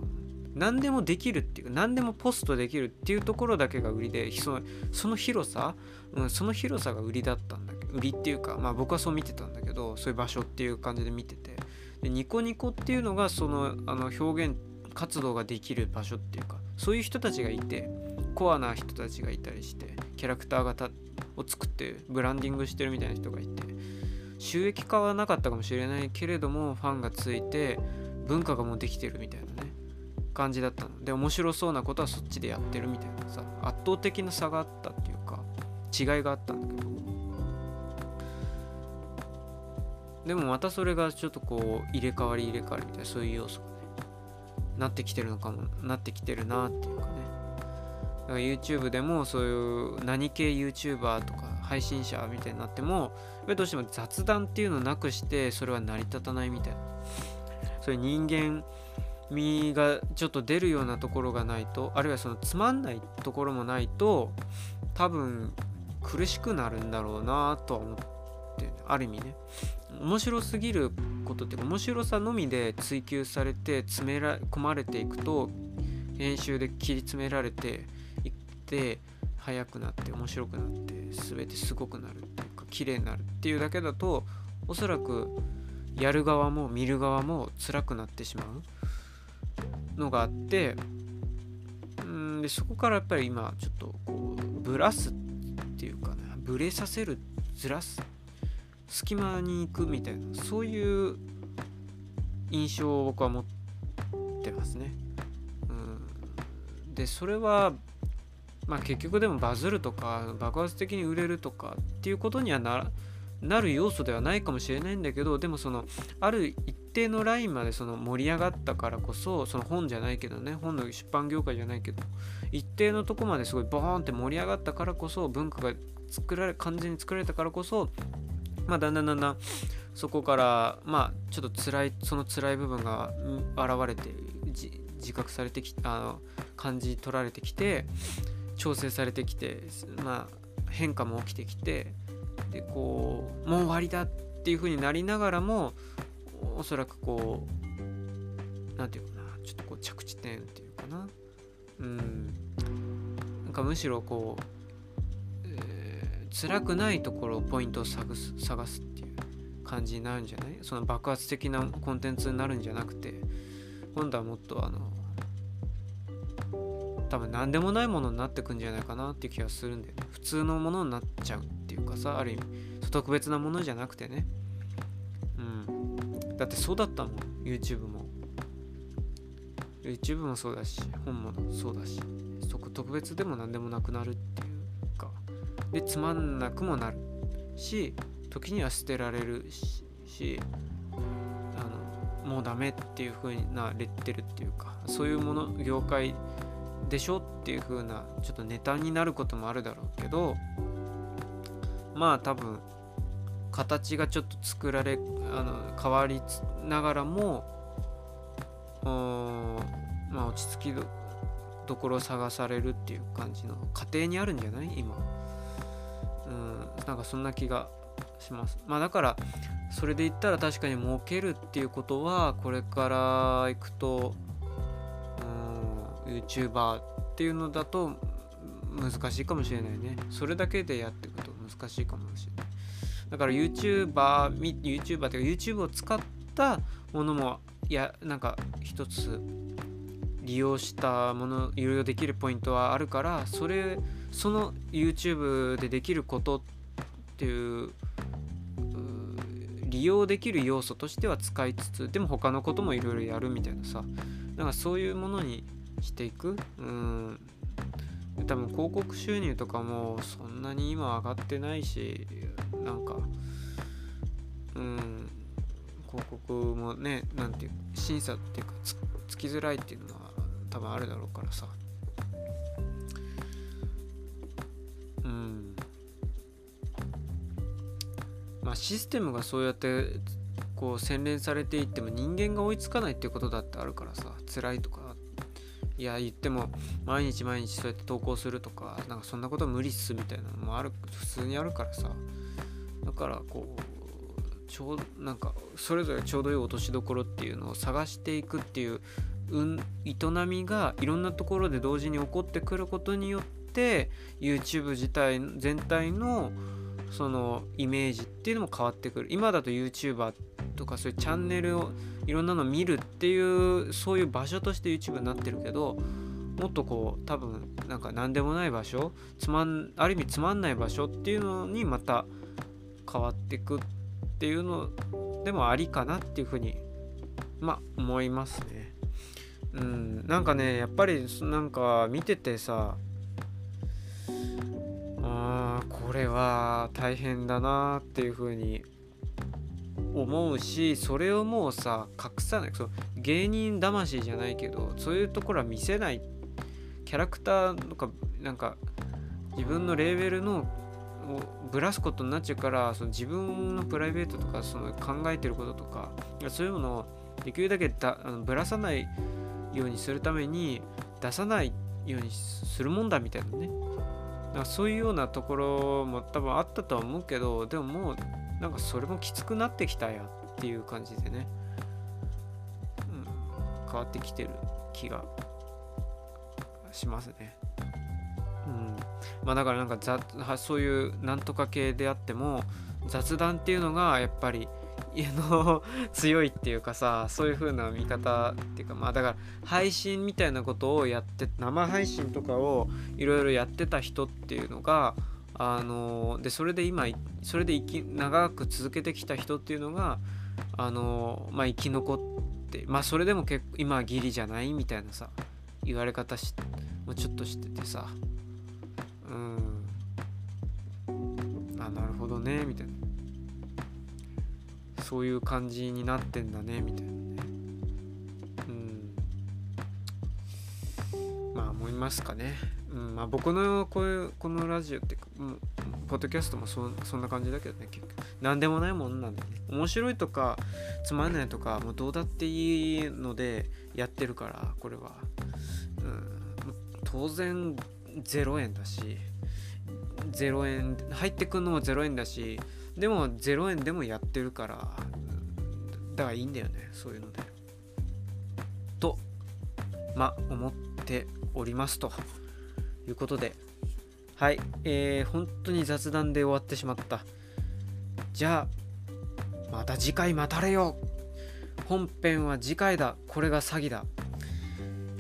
[0.56, 4.62] 何でもできるっていう何でもポストできるっていうところだけが売りでその
[4.92, 5.76] その広さ、
[6.14, 11.56] うん、その広さが売りだったんだけど売りっていうかまあ僕はそう見てたんだけどそういう場所っていう感じで見てて。
[12.02, 14.56] でニコニコっていうのがそのあの表現
[14.94, 17.90] 活動ができる場所っていうかそういう人たちがいて
[18.36, 20.90] コアな人たちがいたりしてキャラクターがた
[21.36, 23.64] を作ってブランディングしてるみたいな人がいて
[24.38, 27.80] 収益化はなかったかもしれないけれどもファンがついて
[28.28, 29.74] 文化がもうできてるみたいなね
[30.34, 31.04] 感じだったの。
[31.04, 35.42] で面白そうなことはそっちでやってるみたいなさ圧倒的な差があったっていうか
[35.98, 36.99] 違いがあったんだけど。
[40.26, 43.72] でもまたそれがちょっとこう入れ替わり入れ替わりみたいなそういう要素がね
[44.78, 47.12] なってきてるのかもなってきてるなっていうかね。
[48.22, 49.52] だから YouTube でもそうい
[50.02, 53.12] う何系 YouTuber とか配信者みたいになっても
[53.48, 56.78] どうしても雑談っていうのなくしてそれは成り立たないみたいな。
[57.82, 58.64] そういう人間
[59.32, 64.32] 味がちょっと出るようなところがないとあるいはそのつまんないところもないと
[64.94, 65.54] 多分
[66.02, 67.98] 苦しくなるんだろうなとは思っ
[68.58, 69.36] てある意味ね。
[70.00, 70.92] 面白すぎる
[71.26, 75.50] ことって面白さのみで追求されて詰めら込まれていくと
[76.18, 77.86] 編集で切り詰められて
[78.24, 78.32] いっ
[78.66, 79.00] て
[79.38, 84.26] 速くなって面白くなって全てすごくなるっていうか綺麗になるっていうだけだと
[84.68, 85.28] おそらく
[85.96, 88.44] やる側も見る側も辛くなってしま
[89.98, 90.76] うのがあって
[92.04, 95.14] うんでそこからやっぱり今ちょっとこうブラすっ
[95.78, 97.18] ていうかねブレさせる
[97.56, 98.02] ずらす
[98.90, 101.16] 隙間に行くみたいなそういう
[102.52, 103.44] 印象を僕は持っ
[104.44, 104.92] てますね。
[105.70, 105.74] う
[106.92, 107.74] ん、でそれは
[108.68, 112.92] まあ結局でもバズるとか爆発的に売れるとかっていうことにはな
[113.42, 115.86] なる要素ではないかもしれないんだけどでもその
[116.20, 122.04] ある一定のラインまでその盛り上がったからこそその本じゃないけどね本の出版業界じゃないけど
[122.52, 125.74] 一定のとこまですごいボーンって盛り上がったからこそ文化が
[126.10, 127.90] 作られ完全に作られたからこそ
[128.70, 129.38] まあだんだんだんだん
[129.94, 133.12] そこからまあちょっと辛いその辛い部分が
[133.58, 134.14] 現れて
[134.46, 136.20] 自覚されてきあの
[136.56, 137.86] 感じ取られてきて
[138.56, 139.64] 調整されてきて
[140.04, 141.94] まあ変化も起きてきて
[142.52, 144.08] でこうもう終わりだっ
[144.44, 145.74] ていう風になりながらも
[146.56, 151.08] おそらくこう何て言うかなちょっとこう着地点っていうかな。
[151.80, 152.34] うん。
[153.46, 154.44] なんかむしろこう、
[156.32, 159.16] 辛くないところをポイントを探す探すっていう
[159.64, 160.58] 感じになるんじゃない？
[160.62, 163.14] その爆発的なコンテンツになるんじゃなくて
[163.96, 164.92] 今度はもっとあの
[167.10, 170.04] 多分何でもないものになってくんじゃないかなっていう気がするんだよね。
[170.12, 172.42] 普通のものになっちゃうっていうかさある意味
[172.92, 174.28] 特別なものじゃなくてね。
[175.38, 176.38] うん。
[176.38, 177.14] だってそうだったもん
[177.44, 178.06] YouTube も。
[179.82, 182.00] YouTube もそうだし本もそうだし
[182.48, 184.59] そこ特別でも何でもなくなるっていう。
[185.72, 186.98] でつまんなくもなる
[187.56, 187.94] し
[188.30, 190.40] 時には捨てられるし
[190.94, 196.16] あのもうダメっていう風なレッテルっていうかそういうもの業界
[196.90, 200.36] でしょっていう風なちょっとネタになることもあるだろうけど
[201.96, 202.60] まあ多分
[203.52, 205.00] 形がちょっと作られ
[205.36, 206.22] あの変わり
[206.64, 207.44] ながらも
[210.12, 210.74] まあ落ち着き
[211.68, 214.72] どころを探されるっていう感じの過程にあるんじゃない？
[214.78, 214.96] 今。
[216.90, 217.70] なんかそんな気が
[218.18, 218.58] します。
[218.66, 219.16] まあだから
[219.72, 224.16] それで言ったら確かに儲けるっていうことはこれから行くと
[226.08, 226.84] YouTuber っ
[227.16, 227.92] ていうのだと
[228.72, 229.98] 難しいかもしれないね。
[230.10, 232.48] それだけでやっていくと難しいかもしれない。
[233.12, 233.94] だから YouTuber、
[234.62, 236.00] YouTuber っていうか YouTube を使っ
[236.34, 236.60] た
[236.92, 239.22] ものもいやなんか一つ
[240.24, 243.78] 利用したものいろいろできるポイントはあるからそれ
[244.12, 246.59] その YouTube でできることって
[247.20, 247.72] ていう
[249.66, 253.84] 利用できる要素としては使いつつでも他のこともいろいろやるみたいなさ。
[254.36, 255.44] なんかそういうものに
[255.82, 256.38] していく。
[256.58, 257.20] うん。
[258.26, 262.08] 多分広告収入とかもそんなに今上がってないし
[262.64, 262.96] なんか
[264.56, 265.10] うん。
[265.88, 268.54] 広告もねなんていう審査っていうか
[269.08, 270.12] つきづらいっていうのは
[270.50, 271.48] 多分あるだろうからさ。
[278.50, 279.84] まあシステムがそうやって
[280.56, 284.96] こう洗練されていっても人間が追いつかないっていうことだってあるからさ辛いとか
[285.78, 286.50] いや言っても
[286.84, 291.92] 毎日毎日そうやって投稿するとかなんかそんなこと無理っすみたいなのもある普通にあるからさ。
[292.84, 298.82] だからこうちょうなんかそれぞれちょうどいい落としどころっていうのを探していくっていう
[299.86, 306.32] 営みがいろんなところで同時に起こってくることによって YouTube 自体全体の
[306.92, 310.14] そのイメージっていうのも変わってくる今だと YouTuber
[310.56, 311.72] とかそういうチャンネルを
[312.06, 315.78] いろんなの見るっていうそういう場所として YouTube になってるけど
[316.40, 322.06] もっとこう多分なんか何でもない場所つまんある意味つまんない場所っていうのにまた
[322.92, 323.60] 変わっていくっ
[324.20, 324.70] ていうの
[325.24, 326.58] でもありかなっていうふうに
[327.40, 328.74] まあ思いますね。
[329.54, 332.76] うん、なんかねやっぱりなんか見ててさ
[335.68, 338.64] これは大変だなっていうふうに
[339.94, 342.52] 思うしそれをもうさ隠さない。
[342.54, 346.02] そう芸人魂じゃないけどそういうところは見せない
[346.86, 347.90] キャラクターとか
[348.22, 348.56] なんか
[349.36, 350.48] 自分のレーベルの
[351.10, 355.92] をぶらすことになっちゃうからその自分のプライベートとかその考えてることとか
[356.28, 356.86] そういうものを
[357.24, 358.88] できるだけだあのぶらさない
[359.54, 360.62] ようにするために
[361.02, 361.54] 出さない
[361.86, 363.69] ようにするもんだみたいなね。
[364.34, 367.96] だかそういうようなところも多分あったとは思うけどでももう
[368.42, 371.28] なんかそれもきつくなってきたやっていう感じでね、
[372.90, 373.06] うん、
[373.66, 374.30] 変わってきてる
[374.74, 375.04] 気が
[376.72, 377.36] しますね。
[378.48, 378.76] うん、
[379.26, 380.02] まあだからなんか雑
[380.38, 382.44] そういうなんとか系であっても
[382.88, 384.48] 雑談っていうのがやっぱり
[385.08, 394.96] の強いっていうかさそういう風な見方っていうかまあだから配信みたいなことをやって生配信とかをいろいろやってた人っていうのが
[395.34, 396.86] あのでそれで今
[397.22, 400.00] それで生き長く続けてきた人っていうのが
[400.58, 405.10] あのまあ生き残ってまあそれでも結構今はギリじゃないみたいなさ
[405.64, 406.34] 言われ方し
[406.86, 407.86] もうちょっとしててさ。
[409.08, 409.66] うん。
[411.60, 412.74] あなるほどねみたいな。
[414.84, 417.00] そういう感じになってんだねみたいなね。
[420.94, 420.98] う
[421.32, 421.34] ん。
[421.36, 422.36] まあ思いますかね、
[422.72, 422.96] うん。
[422.96, 424.98] まあ、僕のこういうこのラジオって、
[425.88, 427.96] ポッドキャストもそそんな感じだけどね結局。
[428.22, 429.28] 何でもないもんなんでね。
[429.50, 430.38] 面白いとか
[430.86, 434.92] つまんないとかもうどうだっていいのでやってるからこれは、
[435.82, 436.22] うん、
[436.84, 437.56] 当然
[438.04, 438.98] 0円だし
[440.12, 442.40] 0円入ってくんのも0円だし
[442.80, 444.56] でも0円でもやってるから
[445.96, 447.20] だからいいんだよねそういうので。
[448.80, 448.98] と
[449.96, 450.52] まあ思っ
[450.86, 451.92] ておりますと。
[452.90, 453.36] いうことで。
[454.16, 454.40] はい。
[454.64, 457.02] えー、本当に雑談で終わってしまった。
[458.14, 460.76] じゃあまた次回待たれよ。
[461.66, 462.96] 本編は次回だ。
[463.08, 463.86] これが詐欺だ。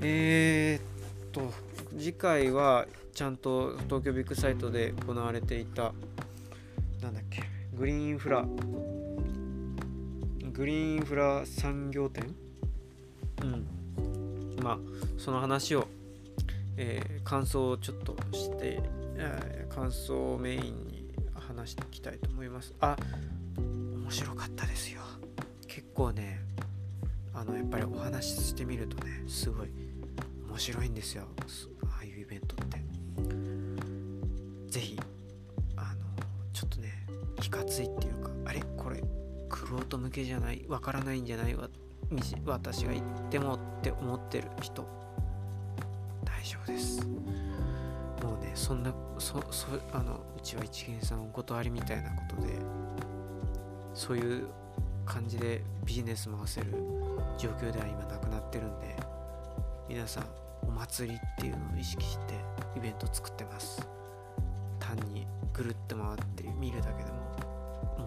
[0.01, 1.53] えー、っと
[1.97, 5.93] 次回はちゃんと東京ビッグサイトで行われていた
[7.79, 8.45] グリーンインフラ
[10.51, 12.35] グリーンインフラ産業展
[13.41, 13.65] うん。
[14.61, 14.79] まあ
[15.17, 15.87] その話を、
[16.75, 18.81] えー、感想をちょっとして、
[19.15, 22.73] えー、感想をメインに話していきたいと思います。
[22.81, 22.97] あ
[23.57, 24.99] 面白かったですよ。
[25.65, 26.41] 結構ね
[27.33, 29.69] あのやっぱりお話ししてみるとねすごい
[30.49, 31.23] 面白いんですよ。
[37.49, 38.61] いかついっていうかあれ？
[38.77, 39.03] これ
[39.49, 41.67] クロート向けじゃないわからないんじゃないわ
[42.45, 44.87] 私が言ってもって思ってる人。
[46.23, 47.03] 大丈夫です。
[48.21, 52.53] もうねそんなそそあのうちは一元さんお断りみたいなことで
[53.95, 54.47] そういう
[55.07, 56.67] 感じでビジネス回せる
[57.39, 58.95] 状況では今なくなってるんで
[59.87, 60.25] 皆さん
[60.67, 62.35] お祭りっていうのを意識して
[62.77, 63.87] イベント作ってます。
[64.79, 67.18] 単にぐるっと回って見るだけでも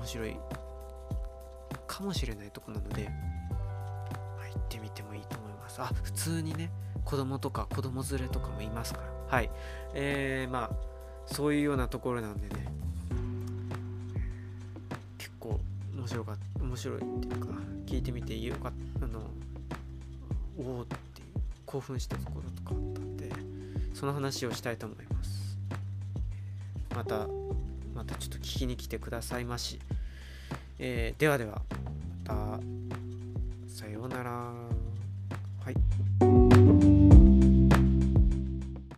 [0.02, 0.36] 面白い
[1.86, 5.80] かもしれないとこなので、まあ、行ってみてもいいと思います。
[5.80, 6.70] あ普通にね
[7.04, 9.00] 子供とか子供連れとかもいますか
[9.30, 9.36] ら。
[9.36, 9.50] はい。
[9.94, 10.70] えー、まあ
[11.26, 12.66] そういうようなところなんでね
[15.18, 15.60] 結構
[15.94, 17.46] 面白かった面白いっていうか
[17.86, 19.20] 聞いてみてよかったの
[20.58, 21.28] おおっていう
[21.64, 23.30] 興奮したところとかあったんで
[23.94, 25.56] その話をしたいと思います。
[26.92, 27.28] また
[27.94, 29.78] またちょっと聞きに来てくださいまし、
[30.84, 31.61] えー、ではでは。